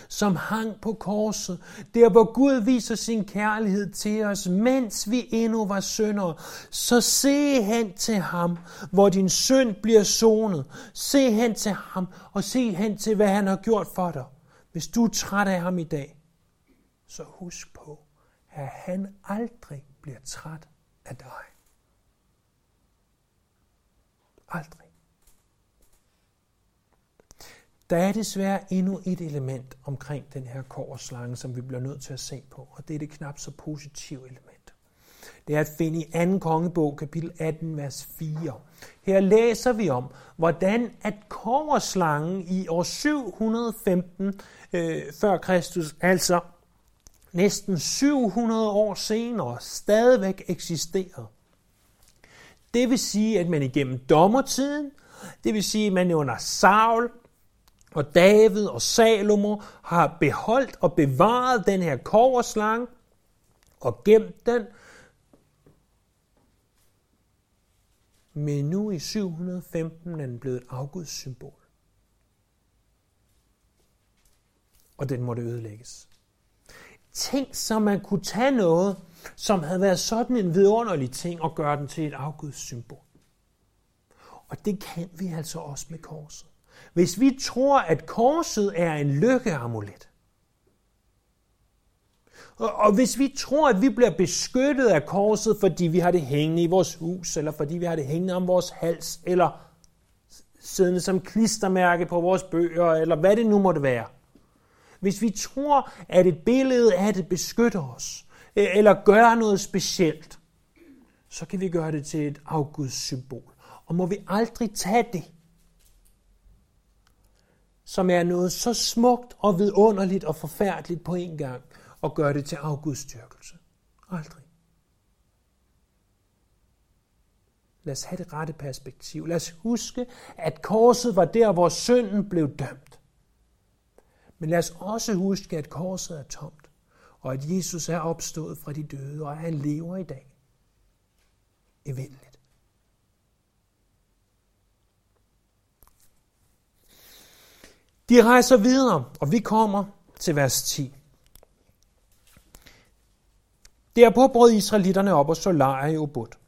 [0.08, 1.62] som hang på korset,
[1.94, 6.34] der hvor Gud viser sin kærlighed til os, mens vi endnu var syndere,
[6.70, 8.58] så se hen til ham,
[8.92, 10.90] hvor din synd bliver sonet.
[10.94, 14.24] Se hen til ham, og se hen til, hvad han har gjort for dig.
[14.72, 16.18] Hvis du er træt af ham i dag,
[17.06, 18.00] så husk på,
[18.50, 20.68] at han aldrig bliver træt
[21.04, 21.42] af dig.
[24.48, 24.81] Aldrig.
[27.92, 32.12] Der er desværre endnu et element omkring den her korslange, som vi bliver nødt til
[32.12, 34.74] at se på, og det er det knap så positive element.
[35.48, 36.38] Det er at finde i 2.
[36.38, 38.54] kongebog, kapitel 18, vers 4.
[39.02, 40.04] Her læser vi om,
[40.36, 44.40] hvordan at korslangen i år 715
[44.72, 46.40] øh, før Kristus, altså
[47.32, 51.26] næsten 700 år senere, stadigvæk eksisterede.
[52.74, 54.90] Det vil sige, at man igennem dommertiden,
[55.44, 57.10] det vil sige, at man under Saul,
[57.94, 62.86] og David og Salomo har beholdt og bevaret den her koverslange
[63.80, 64.66] og gemt den.
[68.32, 71.62] Men nu i 715 er den blevet et afgudssymbol.
[74.96, 76.08] Og den måtte ødelægges.
[77.12, 78.96] Tænk så man kunne tage noget,
[79.36, 83.04] som havde været sådan en vidunderlig ting, og gøre den til et afgudssymbol.
[84.48, 86.51] Og det kan vi altså også med korset.
[86.92, 90.08] Hvis vi tror, at korset er en lykkeamulet,
[92.56, 96.62] og, hvis vi tror, at vi bliver beskyttet af korset, fordi vi har det hængende
[96.62, 99.60] i vores hus, eller fordi vi har det hængende om vores hals, eller
[100.60, 104.04] siddende som klistermærke på vores bøger, eller hvad det nu måtte være.
[105.00, 108.26] Hvis vi tror, at et billede af det beskytter os,
[108.58, 110.38] e-, eller gør noget specielt,
[111.28, 113.52] så kan vi gøre det til et afgudssymbol.
[113.86, 115.22] Og må vi aldrig tage det
[117.92, 121.62] som er noget så smukt og vidunderligt og forfærdeligt på en gang,
[122.00, 123.56] og gøre det til afgudstyrkelse.
[124.10, 124.42] Aldrig.
[127.84, 129.26] Lad os have det rette perspektiv.
[129.26, 133.00] Lad os huske, at korset var der, hvor synden blev dømt.
[134.38, 136.70] Men lad os også huske, at korset er tomt,
[137.20, 140.36] og at Jesus er opstået fra de døde, og at han lever i dag.
[141.84, 142.21] Evindeligt.
[148.12, 149.84] De rejser videre, og vi kommer
[150.20, 150.96] til vers 10.
[153.96, 156.38] Derpå brød israelitterne op og slå lejr i Obot.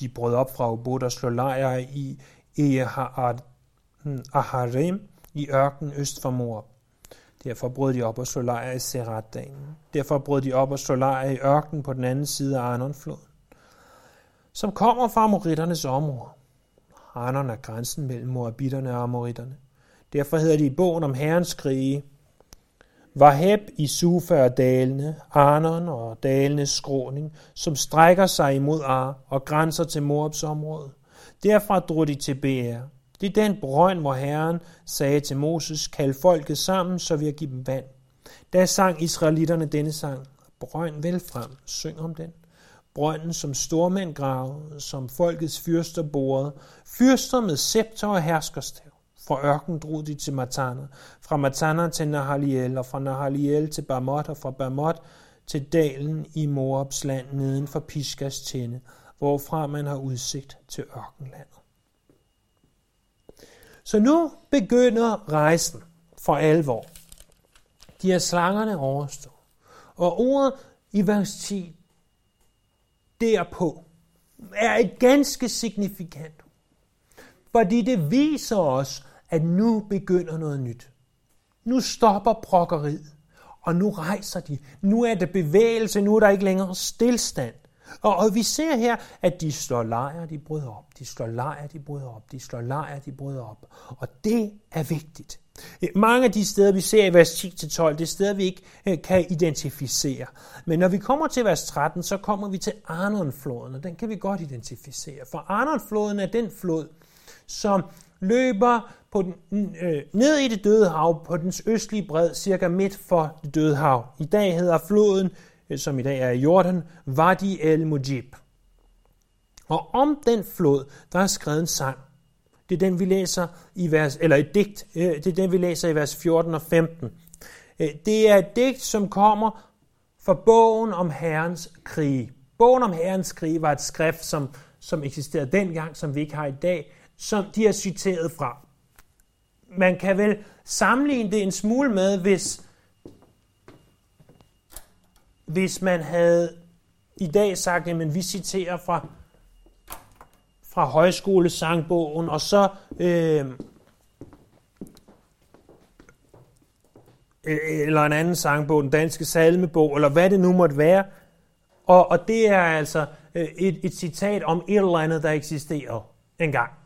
[0.00, 2.20] De brød op fra Obot og slå lejr i
[4.34, 5.00] Eharim
[5.34, 6.64] i ørken øst for Moab.
[7.44, 9.76] Derfor brød de op og slå lejr i Seratdalen.
[9.94, 13.28] Derfor brød de op og slå lejr i ørken på den anden side af Arnonfloden,
[14.52, 16.30] som kommer fra Amoritternes område.
[17.14, 19.56] Arnon er grænsen mellem Moabitterne og Amoritterne.
[20.12, 22.04] Derfor hedder de i bogen om Herrens krige,
[23.14, 29.44] Vaheb i Sufa og dalene, Arnon og dalenes skråning, som strækker sig imod Ar og
[29.44, 30.90] grænser til Moabs område.
[31.42, 32.86] Derfra drog de til BR.
[33.20, 37.50] Det er den brønd, hvor Herren sagde til Moses, kald folket sammen, så vi give
[37.50, 37.84] dem vand.
[38.52, 40.26] Da sang israelitterne denne sang,
[40.60, 42.32] brønd vel frem, syng om den.
[42.94, 46.54] Brønden, som stormænd gravede, som folkets fyrster borede,
[46.86, 48.89] fyrster med scepter og herskerstav.
[49.26, 50.86] Fra ørken drog de til Matana,
[51.20, 55.02] fra Matana til Nahaliel, og fra Nahaliel til Bamot, og fra Bamot
[55.46, 58.80] til dalen i Moabs land neden for Piskas tinde,
[59.18, 61.60] hvorfra man har udsigt til ørkenlandet.
[63.84, 65.82] Så nu begynder rejsen
[66.18, 66.84] for alvor.
[68.02, 69.34] De er slangerne overstået.
[69.94, 70.52] Og ordet
[70.92, 71.76] i vers 10
[73.20, 73.84] derpå
[74.54, 76.44] er et ganske signifikant.
[77.52, 80.90] Fordi det viser os, at nu begynder noget nyt.
[81.64, 83.12] Nu stopper brokkeriet,
[83.62, 84.58] og nu rejser de.
[84.80, 87.54] Nu er det bevægelse, nu er der ikke længere stillstand.
[88.00, 90.98] Og, og vi ser her, at de slår lejr, de bryder op.
[90.98, 92.32] De slår lejr, de bryder op.
[92.32, 93.66] De slår lejr, de bryder op.
[93.88, 95.40] Og det er vigtigt.
[95.94, 99.02] Mange af de steder, vi ser i vers 10-12, det er steder, vi ikke øh,
[99.02, 100.26] kan identificere.
[100.64, 104.08] Men når vi kommer til vers 13, så kommer vi til Arnonfloden, og den kan
[104.08, 105.24] vi godt identificere.
[105.30, 106.88] For Arnonfloden er den flod,
[107.46, 107.84] som
[108.20, 112.96] løber på den, øh, ned i det døde hav på dens østlige bred, cirka midt
[112.96, 114.06] for det døde hav.
[114.18, 115.30] I dag hedder floden,
[115.70, 118.36] øh, som i dag er i Jordan, Wadi el Mujib.
[119.68, 121.98] Og om den flod, der er skrevet en sang.
[122.68, 125.58] Det er den, vi læser i vers, eller et digt, øh, det er den, vi
[125.58, 127.10] læser i vers 14 og 15.
[127.80, 129.70] Øh, det er et digt, som kommer
[130.22, 132.32] fra bogen om Herrens krige.
[132.58, 134.48] Bogen om Herrens krige var et skrift, som,
[134.80, 138.66] som eksisterede dengang, som vi ikke har i dag, som de er citeret fra.
[139.68, 142.62] man kan vel sammenligne det en smule med, hvis,
[145.46, 146.56] hvis man havde
[147.16, 149.08] i dag sagt, at vi citerer fra,
[150.68, 152.68] fra højskolesangbogen, og så
[153.00, 153.46] øh,
[157.44, 161.04] eller en anden sangbog, den danske salmebog, eller hvad det nu måtte være.
[161.86, 166.02] Og, og det er altså øh, et, et citat om et eller andet, der eksisterede
[166.38, 166.79] engang.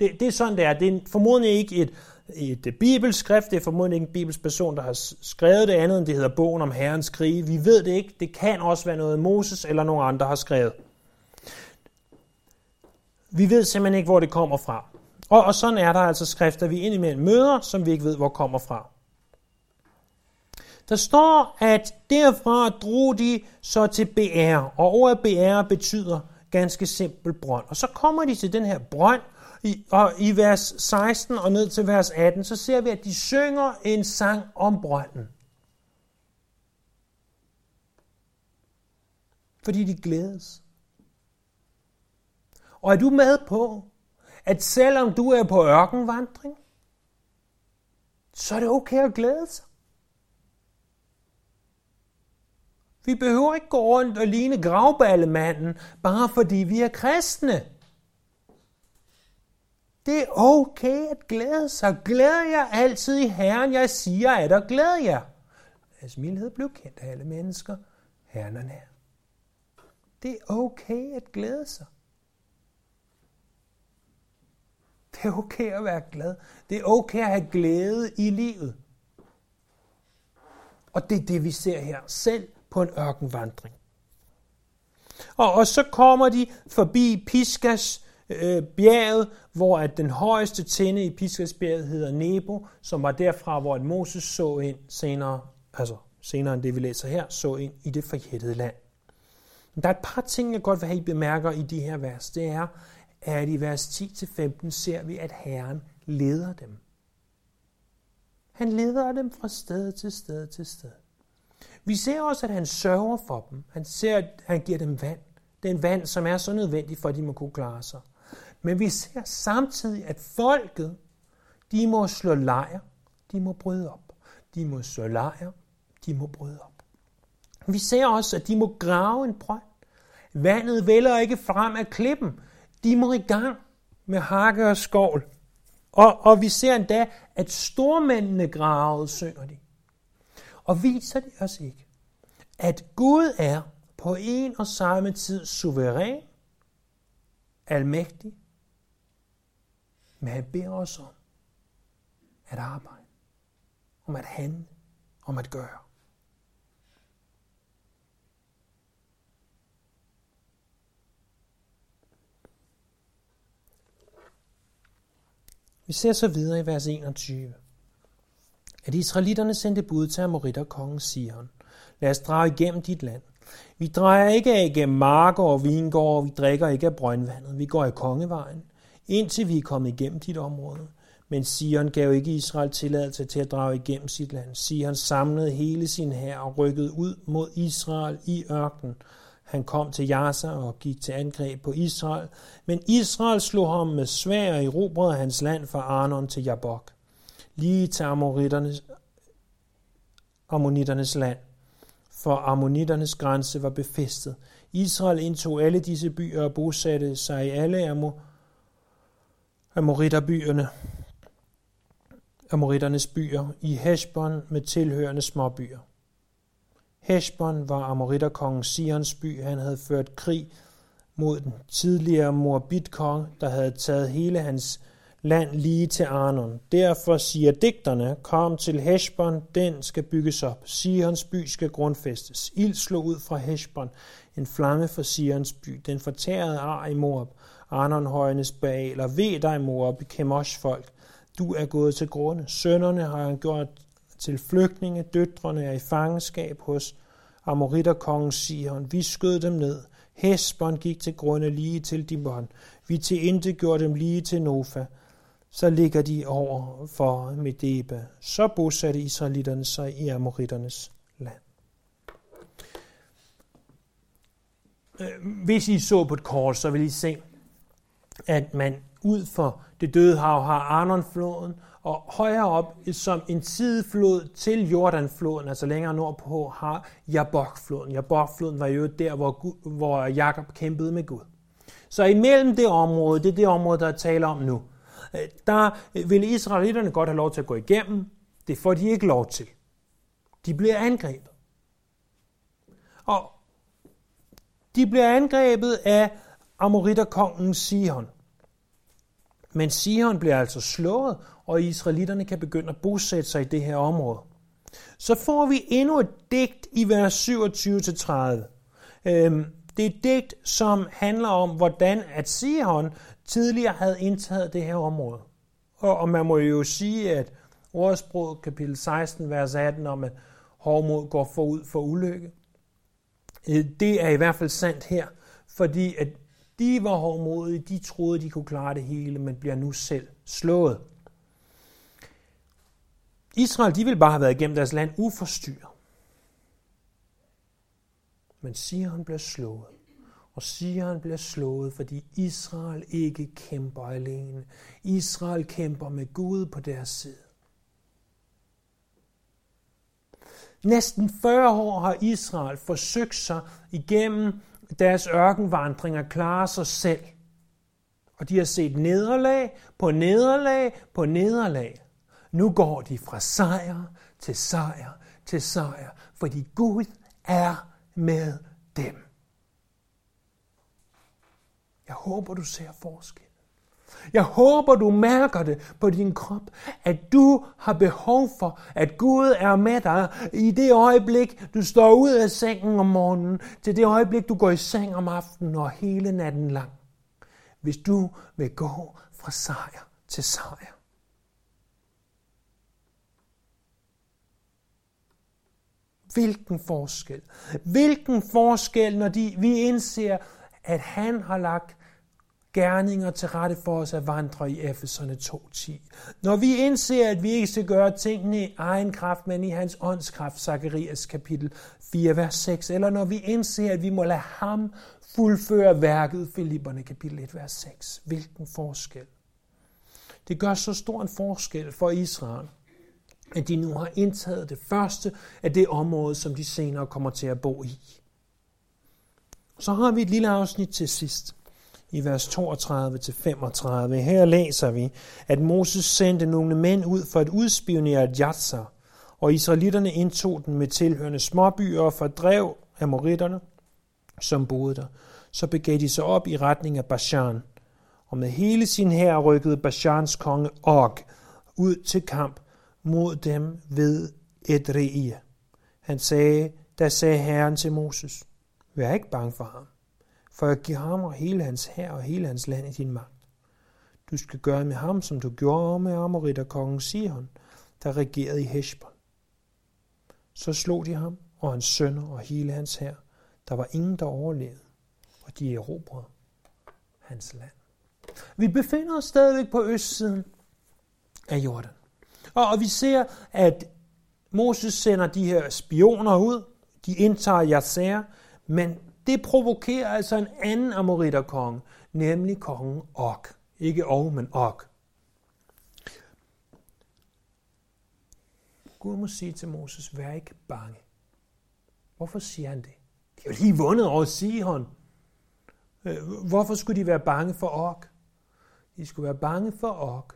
[0.00, 0.72] Det, det er sådan, det er.
[0.72, 1.92] Det er formodentlig ikke et,
[2.34, 6.14] et bibelskrift, det er formodentlig ikke en bibelsperson, der har skrevet det andet, end det
[6.14, 7.46] hedder bogen om Herrens krige.
[7.46, 8.14] Vi ved det ikke.
[8.20, 10.72] Det kan også være noget, Moses eller nogen andre har skrevet.
[13.30, 14.84] Vi ved simpelthen ikke, hvor det kommer fra.
[15.28, 18.28] Og, og sådan er der altså skrifter, vi indimellem møder, som vi ikke ved, hvor
[18.28, 18.86] kommer fra.
[20.88, 27.32] Der står, at derfra drog de så til BR, og ordet BR betyder ganske simpel
[27.32, 27.64] brønd.
[27.68, 29.20] Og så kommer de til den her brønd,
[29.62, 33.14] i, og i vers 16 og ned til vers 18, så ser vi, at de
[33.14, 35.28] synger en sang om brønden.
[39.64, 40.62] Fordi de glædes.
[42.82, 43.84] Og er du med på,
[44.44, 46.56] at selvom du er på ørkenvandring,
[48.34, 49.64] så er det okay at glæde sig?
[53.04, 57.66] Vi behøver ikke gå rundt og ligne gravballemanden, bare fordi vi er kristne.
[60.06, 61.96] Det er okay at glæde sig.
[62.04, 63.72] Glæder jer altid i Herren.
[63.72, 65.20] Jeg siger, at der glæder jer.
[65.98, 67.76] Hans mildhed blev kendt af alle mennesker.
[68.24, 68.80] Herren er nær.
[70.22, 71.86] Det er okay at glæde sig.
[75.12, 76.34] Det er okay at være glad.
[76.70, 78.76] Det er okay at have glæde i livet.
[80.92, 82.00] Og det er det, vi ser her.
[82.06, 83.74] Selv på en ørkenvandring.
[85.36, 91.10] Og, og så kommer de forbi Piskas øh, bjerget, hvor at den højeste tinde i
[91.10, 95.40] Pisgasbjerget hedder Nebo, som var derfra, hvor at Moses så ind senere,
[95.74, 98.74] altså senere end det vi læser her, så ind i det forjættede land.
[99.74, 101.96] Men der er et par ting, jeg godt vil have, I bemærker i de her
[101.96, 102.30] vers.
[102.30, 102.66] Det er,
[103.22, 106.76] at i vers 10-15 ser vi, at Herren leder dem.
[108.52, 110.90] Han leder dem fra sted til sted til sted.
[111.84, 113.64] Vi ser også, at han sørger for dem.
[113.68, 115.18] Han ser, at han giver dem vand.
[115.62, 118.00] Den vand, som er så nødvendig for, at de må kunne klare sig.
[118.62, 120.96] Men vi ser samtidig, at folket,
[121.72, 122.80] de må slå lejr,
[123.32, 124.12] de må bryde op.
[124.54, 125.52] De må slå lejr,
[126.06, 126.82] de må bryde op.
[127.66, 129.62] Vi ser også, at de må grave en brønd.
[130.34, 132.40] Vandet vælger ikke frem af klippen.
[132.84, 133.56] De må i gang
[134.06, 135.24] med hakke og skovl.
[135.92, 139.58] Og, og vi ser endda, at stormændene gravede, synger de.
[140.64, 141.86] Og viser det os ikke,
[142.58, 143.62] at Gud er
[143.96, 146.20] på en og samme tid suveræn,
[147.66, 148.34] almægtig,
[150.20, 151.14] men han beder os om
[152.48, 153.04] at arbejde,
[154.06, 154.66] om at handle,
[155.22, 155.78] om at gøre.
[165.86, 167.54] Vi ser så videre i vers 21
[168.84, 171.50] at israelitterne sendte bud til Amoritter kongen Sion.
[172.00, 173.22] Lad os drage igennem dit land.
[173.78, 177.58] Vi drejer ikke af igennem marker og vingård, vi drikker ikke af brøndvandet.
[177.58, 178.62] Vi går i kongevejen,
[179.08, 180.86] indtil vi er kommet igennem dit område.
[181.28, 184.54] Men Sion gav ikke Israel tilladelse til at drage igennem sit land.
[184.54, 188.94] Sion samlede hele sin hær og rykkede ud mod Israel i ørkenen.
[189.44, 192.28] Han kom til Jasa og gik til angreb på Israel,
[192.66, 196.92] men Israel slog ham med svær og erobrede hans land fra Arnon til Jabok
[197.60, 198.84] lige til amoritternes,
[200.48, 201.38] ammonitternes land,
[202.12, 204.34] for ammonitternes grænse var befæstet.
[204.72, 207.78] Israel indtog alle disse byer og bosatte sig i alle
[209.74, 210.68] amoritterbyerne,
[212.50, 215.78] amoritternes byer, i Heshbon med tilhørende småbyer.
[217.00, 219.42] Heshbon var amoritterkongen Sions by.
[219.42, 220.52] Han havde ført krig
[221.16, 224.80] mod den tidligere Morbitkong, der havde taget hele hans
[225.22, 226.60] land lige til Arnon.
[226.72, 230.62] Derfor siger digterne, kom til Heshbon, den skal bygges op.
[230.64, 232.52] Sions by skal grundfæstes.
[232.54, 233.90] Ild slog ud fra Heshbon,
[234.36, 235.80] en flamme for Sions by.
[235.86, 237.28] Den fortærede ar i Moab,
[237.70, 239.08] Arnonhøjenes baler.
[239.08, 240.84] Ved dig, Moab, Kemosh folk.
[241.38, 242.44] Du er gået til grunde.
[242.46, 243.68] Sønnerne har han gjort
[244.18, 245.02] til flygtninge.
[245.02, 246.96] Døtrene er i fangenskab hos
[247.46, 248.92] Amoriterkongen Sion.
[248.92, 249.80] Vi skød dem ned.
[250.12, 252.48] Hesbon gik til grunde lige til Dibon.
[252.88, 254.84] Vi til intet gjorde dem lige til Nofa
[255.50, 258.04] så ligger de over for Medeba.
[258.20, 261.40] Så bosatte israelitterne sig i amoritternes land.
[265.00, 267.16] Øh, hvis I så på et kort, så vil I se,
[268.26, 274.28] at man ud for det døde hav har Arnonfloden, og højere op som en sideflod
[274.34, 277.92] til Jordanfloden, altså længere nordpå, har Jabokfloden.
[277.92, 281.20] Jabokfloden var jo der, hvor, hvor Jakob kæmpede med Gud.
[281.88, 284.62] Så imellem det område, det er det område, der er tale om nu,
[285.14, 285.70] øh, der
[286.08, 288.06] ville israelitterne godt have lov til at gå igennem.
[288.48, 289.46] Det får de ikke lov til.
[290.46, 291.30] De bliver angrebet.
[293.04, 293.30] Og
[294.76, 296.10] de bliver angrebet af
[296.60, 298.06] Amoritterkongen Sihon.
[299.52, 303.76] Men Sihon bliver altså slået, og israelitterne kan begynde at bosætte sig i det her
[303.76, 304.18] område.
[304.98, 308.12] Så får vi endnu et digt i vers 27-30.
[309.04, 309.44] Øhm,
[309.76, 312.90] det er et digt, som handler om, hvordan at Sihon
[313.24, 315.20] tidligere havde indtaget det her område.
[315.78, 317.32] Og, og man må jo sige, at
[317.72, 320.12] ordsproget kapitel 16, vers 18, om at
[320.58, 322.30] hårdmod går forud for ulykke,
[323.48, 325.06] øh, det er i hvert fald sandt her,
[325.48, 326.08] fordi at
[326.60, 330.80] de var hårdmodige, de troede, de kunne klare det hele, men bliver nu selv slået.
[333.36, 335.68] Israel, de ville bare have været igennem deres land uforstyrret.
[338.40, 339.66] Men Sion bliver slået.
[340.34, 344.44] Og Sion bliver slået, fordi Israel ikke kæmper alene.
[344.82, 347.22] Israel kæmper med Gud på deres side.
[350.64, 353.40] Næsten 40 år har Israel forsøgt sig
[353.70, 354.40] igennem
[354.78, 357.04] deres ørkenvandringer klarer sig selv.
[358.16, 361.82] Og de har set nederlag på nederlag på nederlag.
[362.32, 363.84] Nu går de fra sejr
[364.18, 364.92] til sejr
[365.26, 366.84] til sejr, fordi Gud
[367.24, 368.38] er med
[368.76, 368.96] dem.
[371.88, 373.29] Jeg håber, du ser forskel.
[374.12, 376.42] Jeg håber, du mærker det på din krop,
[376.84, 381.92] at du har behov for, at Gud er med dig i det øjeblik, du står
[381.92, 385.70] ud af sengen om morgenen, til det øjeblik, du går i seng om aftenen og
[385.70, 386.70] hele natten lang.
[387.60, 390.76] Hvis du vil gå fra sejr til sejr.
[396.14, 397.22] Hvilken forskel.
[397.64, 400.18] Hvilken forskel, når de, vi indser,
[400.64, 401.76] at han har lagt
[402.52, 405.72] gerninger til rette for os at vandre i Efeserne 2.10.
[406.22, 409.76] Når vi indser, at vi ikke skal gøre tingene i egen kraft, men i hans
[409.80, 411.52] åndskraft, Zakarias kapitel
[411.92, 414.72] 4, vers 6, eller når vi indser, at vi må lade ham
[415.14, 418.02] fuldføre værket, Filipperne kapitel 1, vers 6.
[418.04, 419.06] Hvilken forskel.
[420.28, 422.48] Det gør så stor en forskel for Israel,
[423.36, 427.26] at de nu har indtaget det første af det område, som de senere kommer til
[427.26, 428.00] at bo i.
[429.58, 431.36] Så har vi et lille afsnit til sidst
[431.92, 433.94] i vers 32-35.
[433.94, 434.92] Her læser vi,
[435.28, 438.60] at Moses sendte nogle mænd ud for at udspionere Jatsa,
[439.18, 443.40] og israelitterne indtog den med tilhørende småbyer og fordrev amoritterne,
[444.20, 444.86] som boede der.
[445.32, 447.42] Så begav de sig op i retning af Bashan,
[448.06, 450.98] og med hele sin hær rykkede Bashans konge Og
[451.56, 452.40] ud til kamp
[452.82, 454.08] mod dem ved
[454.48, 455.12] Edrei.
[455.80, 458.24] Han sagde, der sagde Herren til Moses,
[458.74, 459.66] vær ikke bange for ham,
[460.40, 463.12] for jeg giver ham og hele hans hær og hele hans land i din magt.
[464.10, 467.28] Du skal gøre med ham, som du gjorde med Amorita kongen Sihon,
[467.82, 468.90] der regerede i Heshbon.
[470.34, 472.94] Så slog de ham og hans sønner og hele hans hær.
[473.48, 474.60] Der var ingen, der overlevede,
[475.22, 476.06] og de erobrede
[476.98, 477.50] hans land.
[478.36, 480.24] Vi befinder os stadigvæk på østsiden
[481.28, 481.72] af Jordan.
[482.34, 483.64] Og vi ser, at
[484.30, 486.42] Moses sender de her spioner ud.
[486.86, 488.02] De indtager Yasser,
[488.46, 488.78] men
[489.10, 491.60] det provokerer altså en anden amoriterkonge,
[491.92, 493.24] nemlig kongen Og.
[493.58, 494.62] Ikke Og, men Og.
[498.78, 500.78] Gud må sige til Moses, vær ikke bange.
[501.96, 502.72] Hvorfor siger han det?
[503.18, 504.68] De har lige vundet over Sihon.
[505.84, 505.96] Øh,
[506.28, 507.82] hvorfor skulle de være bange for Og?
[508.76, 510.10] De skulle være bange for Og,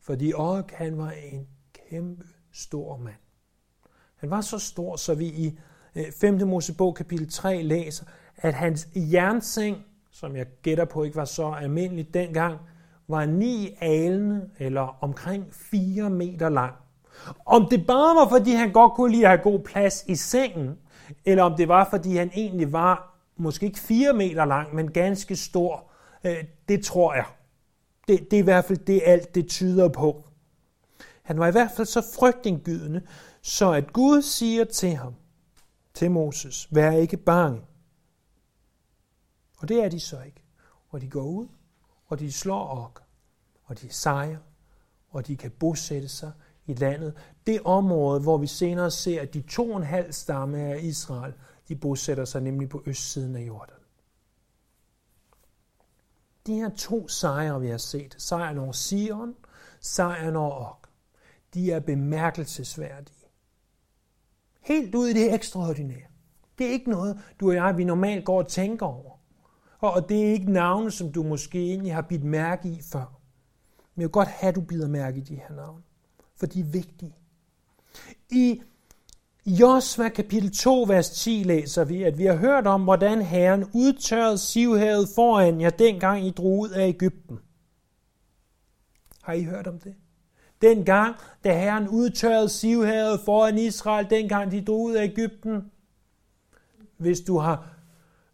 [0.00, 3.20] fordi Og han var en kæmpe stor mand.
[4.16, 5.58] Han var så stor, så vi i
[5.96, 6.48] Øh, 5.
[6.48, 8.04] Mosebog kapitel 3 læser,
[8.36, 9.76] at hans jernseng,
[10.10, 12.58] som jeg gætter på ikke var så almindelig dengang,
[13.08, 16.74] var ni alene eller omkring 4 meter lang.
[17.46, 20.78] Om det bare var, fordi han godt kunne lide at have god plads i sengen,
[21.24, 25.36] eller om det var, fordi han egentlig var måske ikke 4 meter lang, men ganske
[25.36, 25.90] stor,
[26.24, 27.24] øh, det tror jeg.
[28.08, 30.24] Det, det er i hvert fald det, alt det tyder på.
[31.22, 33.02] Han var i hvert fald så frygtindgydende,
[33.42, 35.14] så at Gud siger til ham,
[35.94, 37.62] til Moses, vær ikke bange.
[39.58, 40.42] Og det er de så ikke.
[40.88, 41.48] Og de går ud,
[42.06, 43.02] og de slår ok,
[43.64, 44.38] og de sejrer,
[45.10, 46.32] og de kan bosætte sig
[46.66, 47.14] i landet.
[47.46, 51.34] Det område, hvor vi senere ser, at de to og en halv stamme af Israel,
[51.68, 53.76] de bosætter sig nemlig på østsiden af Jordan.
[56.46, 59.34] De her to sejre, vi har set, sejren over Sion,
[59.80, 60.86] sejren over Ok,
[61.54, 63.13] de er bemærkelsesværdige.
[64.64, 66.06] Helt ud i det ekstraordinære.
[66.58, 69.20] Det er ikke noget, du og jeg, vi normalt går og tænker over.
[69.80, 73.20] Og det er ikke navne, som du måske egentlig har bidt mærke i før.
[73.94, 75.82] Men jeg vil godt have, at du bider mærke i de her navne,
[76.36, 77.14] for de er vigtige.
[78.30, 78.62] I
[79.46, 84.38] Josva kapitel 2, vers 10 læser vi, at vi har hørt om, hvordan Herren udtørrede
[84.38, 87.38] sivhavet foran jer, dengang I drog ud af Ægypten.
[89.22, 89.94] Har I hørt om det?
[90.62, 95.64] Dengang, da Herren udtørrede sivhavet foran Israel, dengang de drog ud af Ægypten.
[96.98, 97.74] Hvis du har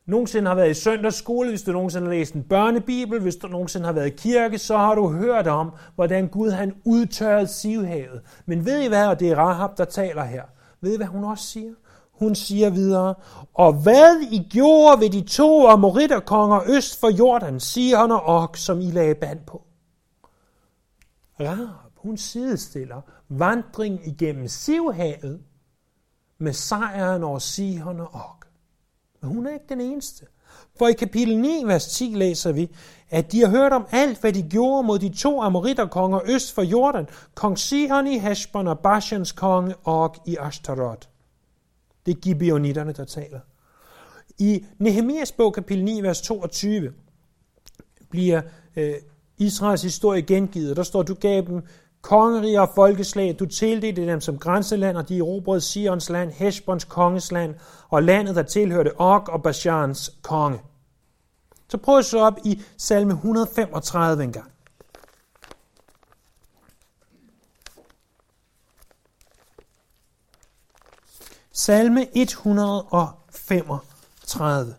[0.06, 3.86] nogensinde har været i søndagsskole, hvis du nogensinde har læst en børnebibel, hvis du nogensinde
[3.86, 8.20] har været i kirke, så har du hørt om, hvordan Gud han udtørrede sivhavet.
[8.46, 10.42] Men ved I hvad, og det er Rahab, der taler her.
[10.80, 11.72] Ved I hvad hun også siger?
[12.12, 13.14] Hun siger videre,
[13.54, 18.56] og hvad I gjorde ved de to amoritterkonger øst for Jordan, siger han og Og,
[18.56, 19.62] som I lagde band på.
[21.40, 25.40] Rahab, hun sidestiller vandring igennem Sivhavet
[26.38, 28.36] med sejren over Sihon og Og.
[29.20, 30.26] Men hun er ikke den eneste.
[30.78, 32.70] For i kapitel 9, vers 10 læser vi,
[33.10, 36.62] at de har hørt om alt, hvad de gjorde mod de to amoritterkonger øst for
[36.62, 41.08] Jordan, kong Sihon i Heshbon og Bashans konge Og i Ashtaroth.
[42.06, 43.40] Det er Gibeonitterne, der taler.
[44.38, 46.92] I Nehemias bog, kapitel 9, vers 22,
[48.10, 48.42] bliver
[48.76, 48.94] øh,
[49.38, 50.76] Israels historie gengivet.
[50.76, 51.62] Der står, du gav dem
[52.02, 57.54] kongeriger og folkeslag, du tildelte dem som grænseland, og de erobrede Sions land, Heshbons kongesland,
[57.88, 60.60] og landet, der tilhørte Og og Bashans konge.
[61.68, 64.50] Så prøv at slå op i salme 135 engang.
[71.52, 74.74] Salme 135.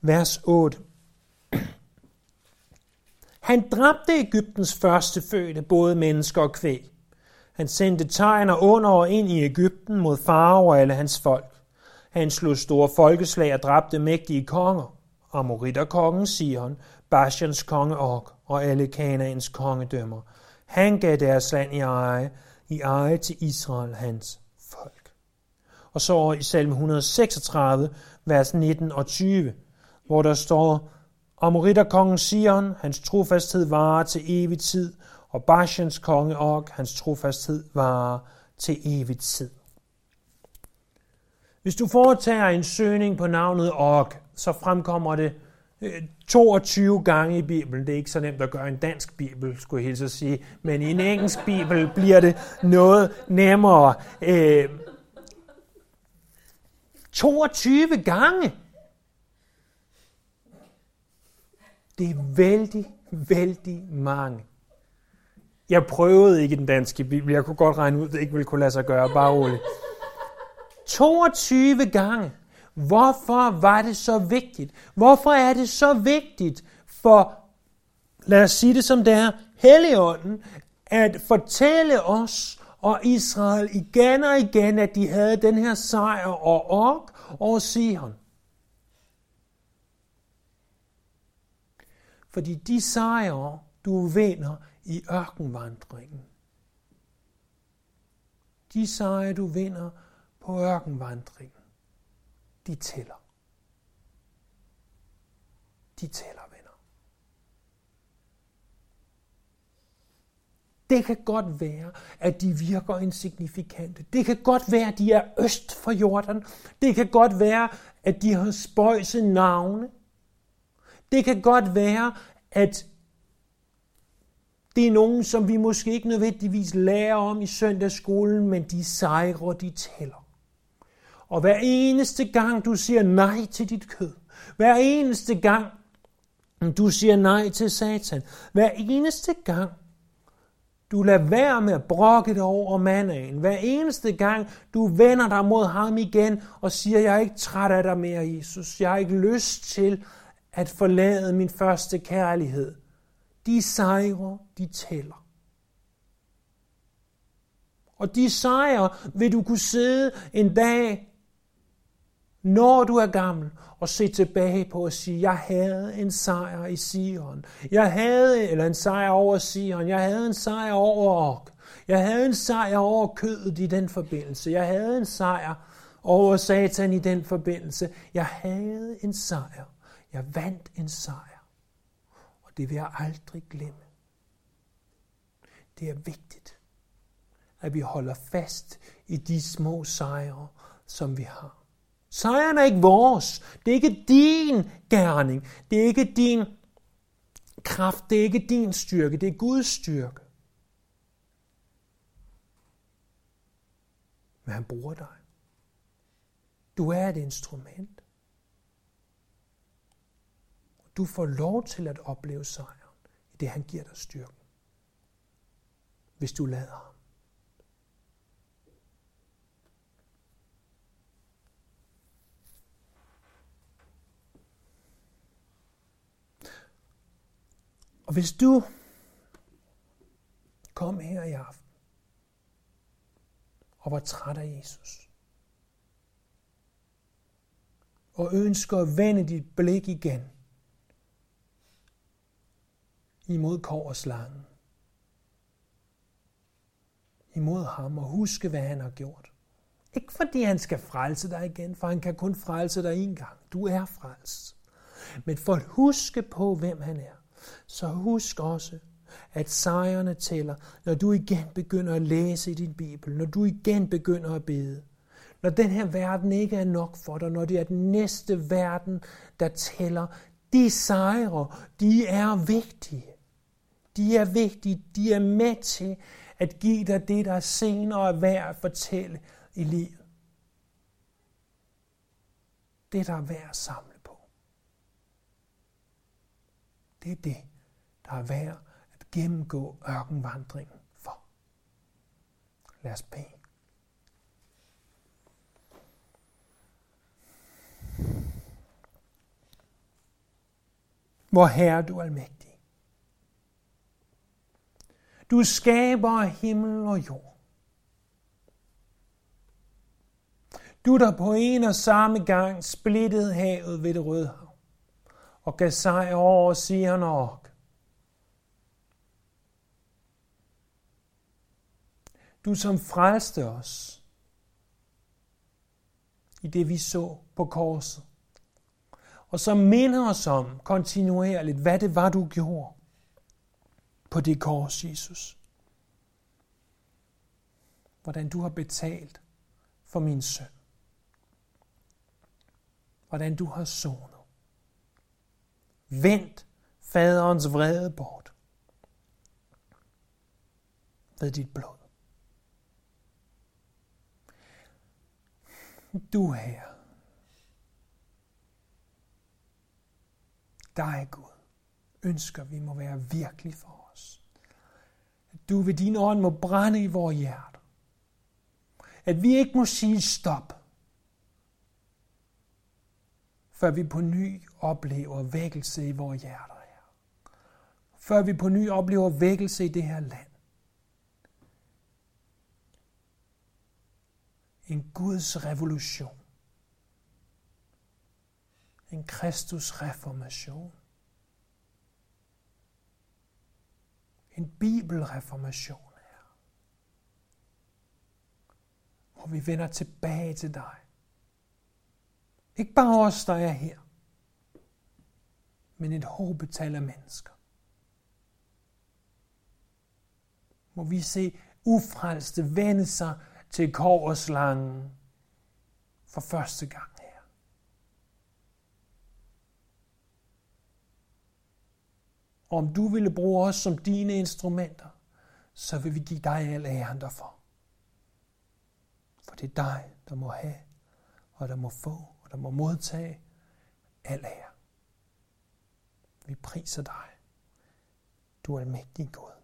[0.00, 0.78] Vers 8.
[3.50, 6.90] Han dræbte Ægyptens førstefødte, både mennesker og kvæg.
[7.52, 11.54] Han sendte tegn og under og ind i Ægypten mod farve og alle hans folk.
[12.10, 14.96] Han slog store folkeslag og dræbte mægtige konger.
[15.32, 16.76] Amoritterkongen Sion,
[17.10, 20.20] Bashans konge Og og alle Kanaans kongedømmer.
[20.66, 22.30] Han gav deres land i eje,
[22.68, 24.40] i eje til Israel, hans
[24.70, 25.10] folk.
[25.92, 27.88] Og så i salme 136,
[28.24, 29.52] vers 19 og 20,
[30.06, 30.90] hvor der står,
[31.40, 34.92] Amoritterkongen Sion, hans trofasthed varer til evig tid,
[35.28, 38.18] og Bashans konge Og, hans trofasthed varer
[38.58, 39.50] til evig tid.
[41.62, 45.32] Hvis du foretager en søgning på navnet Og, så fremkommer det
[45.80, 47.86] øh, 22 gange i Bibelen.
[47.86, 50.44] Det er ikke så nemt at gøre en dansk Bibel, skulle jeg hilse at sige.
[50.62, 53.94] Men i en engelsk Bibel bliver det noget nemmere.
[54.22, 54.68] Øh,
[57.12, 58.52] 22 gange!
[62.00, 64.44] Det er vældig, vældig mange.
[65.70, 67.32] Jeg prøvede ikke den danske bibel.
[67.32, 69.08] Jeg kunne godt regne ud, at det ikke ville kunne lade sig gøre.
[69.08, 69.62] Bare roligt.
[70.86, 72.32] 22 gange.
[72.74, 74.72] Hvorfor var det så vigtigt?
[74.94, 77.34] Hvorfor er det så vigtigt for,
[78.26, 80.42] lad os sige det som det er, Helligånden,
[80.86, 86.70] at fortælle os og Israel igen og igen, at de havde den her sejr og
[86.70, 88.14] ok og Sihon.
[92.30, 96.24] Fordi de sejre, du vinder i ørkenvandringen,
[98.74, 99.90] de sejre, du vinder
[100.40, 101.62] på ørkenvandringen,
[102.66, 103.22] de tæller.
[106.00, 106.70] De tæller, venner.
[110.90, 114.04] Det kan godt være, at de virker insignifikante.
[114.12, 116.44] Det kan godt være, at de er øst for Jordan.
[116.82, 117.68] Det kan godt være,
[118.04, 119.90] at de har spøjse navne.
[121.12, 122.12] Det kan godt være,
[122.52, 122.86] at
[124.76, 129.54] det er nogen, som vi måske ikke nødvendigvis lærer om i søndagsskolen, men de sejre,
[129.60, 130.26] de tæller.
[131.28, 134.12] Og hver eneste gang, du siger nej til dit kød,
[134.56, 135.66] hver eneste gang,
[136.78, 139.70] du siger nej til satan, hver eneste gang,
[140.90, 143.38] du lader være med at brokke dig over mandagen.
[143.38, 147.70] Hver eneste gang, du vender dig mod ham igen og siger, jeg er ikke træt
[147.70, 148.80] af dig mere, Jesus.
[148.80, 150.04] Jeg har ikke lyst til
[150.52, 152.74] at forlade min første kærlighed.
[153.46, 155.26] De sejre, de tæller.
[157.96, 161.06] Og de sejre vil du kunne sidde en dag,
[162.42, 166.76] når du er gammel, og se tilbage på og sige, jeg havde en sejr i
[166.76, 167.44] Sion.
[167.70, 169.88] Jeg havde, eller en sejr over Sion.
[169.88, 171.52] Jeg havde en sejr over Ork.
[171.88, 174.50] Jeg havde en sejr over kødet i den forbindelse.
[174.50, 175.54] Jeg havde en sejr
[176.02, 177.88] over Satan i den forbindelse.
[178.14, 179.64] Jeg havde en sejr.
[180.12, 181.46] Jeg vandt en sejr.
[182.42, 183.84] Og det vil jeg aldrig glemme.
[185.78, 186.58] Det er vigtigt,
[187.60, 190.48] at vi holder fast i de små sejre,
[190.86, 191.56] som vi har.
[192.10, 193.58] Sejren er ikke vores.
[193.66, 195.46] Det er ikke din gerning.
[195.70, 196.44] Det er ikke din
[197.64, 198.04] kraft.
[198.10, 199.16] Det er ikke din styrke.
[199.16, 200.20] Det er Guds styrke.
[204.44, 205.06] Men han bruger dig.
[206.76, 207.99] Du er et instrument.
[211.00, 212.78] Du får lov til at opleve sejren
[213.32, 214.34] i det, han giver dig styrken.
[216.18, 216.94] Hvis du lader ham.
[228.06, 228.62] Og hvis du
[230.74, 231.70] kom her i aften
[233.78, 235.10] og var træt af Jesus,
[238.14, 240.39] og ønsker at vende dit blik igen
[243.34, 244.46] imod kår og slangen,
[247.34, 249.32] imod ham og huske, hvad han har gjort.
[249.92, 253.38] Ikke fordi han skal frelse dig igen, for han kan kun frelse dig en gang.
[253.52, 254.56] Du er frelst.
[255.24, 257.20] Men for at huske på, hvem han er
[257.66, 258.78] så husk også,
[259.32, 260.54] at sejrene tæller,
[260.84, 264.82] når du igen begynder at læse i din Bibel, når du igen begynder at bede.
[265.42, 269.02] Når den her verden ikke er nok for dig, når det er den næste verden,
[269.40, 270.06] der tæller,
[270.52, 271.48] de sejre,
[271.80, 273.06] de er vigtige.
[273.96, 274.84] De er vigtige.
[274.96, 275.96] De er med til
[276.38, 279.20] at give dig det, der senere er værd at fortælle
[279.54, 280.04] i livet.
[282.92, 283.90] Det, der er værd at samle.
[287.02, 287.36] Det er det,
[288.04, 288.58] der er værd
[289.00, 291.18] at gennemgå ørkenvandringen for.
[292.82, 293.24] Lad os bede.
[301.30, 302.39] Hvor Herre du almægtig.
[305.30, 307.36] Du skaber himmel og jord.
[310.86, 314.56] Du der på en og samme gang splittede havet ved det røde hav
[315.42, 317.40] og gav sejr over Sion og
[322.44, 324.02] Du som frelste os
[326.42, 328.04] i det vi så på korset.
[329.28, 332.79] Og som minder os om kontinuerligt, hvad det var, du gjorde
[334.10, 335.38] på det kors, Jesus.
[338.02, 339.22] Hvordan du har betalt
[339.84, 340.46] for min søn.
[343.08, 344.20] Hvordan du har sonet.
[345.88, 346.44] Vend
[346.80, 348.32] faderens vrede bort
[351.20, 351.76] ved dit blod.
[356.12, 356.62] Du her,
[360.76, 361.30] dig Gud,
[362.02, 363.79] ønsker vi må være virkelig for
[365.50, 367.58] du ved din ånd må brænde i vores hjerte.
[369.04, 370.60] At vi ikke må sige stop
[373.60, 377.32] før vi på ny oplever vækkelse i vores hjerter her.
[377.98, 380.26] Før vi på ny oplever vækkelse i det her land.
[384.66, 386.20] En Guds revolution.
[388.90, 390.72] En Kristus reformation.
[394.30, 396.36] En bibelreformation her.
[399.14, 400.80] Hvor vi vender tilbage til dig
[402.60, 403.78] ikke bare os, der er her,
[405.76, 407.32] men et håbetal af mennesker.
[410.74, 413.18] Må vi se ufrelste vende sig
[413.50, 414.92] til korslangen
[416.04, 417.20] for første gang her.
[422.50, 424.88] Og om du ville bruge os som dine instrumenter,
[425.52, 427.34] så vil vi give dig al æren derfor.
[429.22, 430.56] For det er dig, der må have,
[431.34, 433.20] og der må få, og der må modtage
[434.04, 434.50] al ære.
[436.26, 437.08] Vi priser dig.
[438.44, 439.39] Du er almægtig Gud.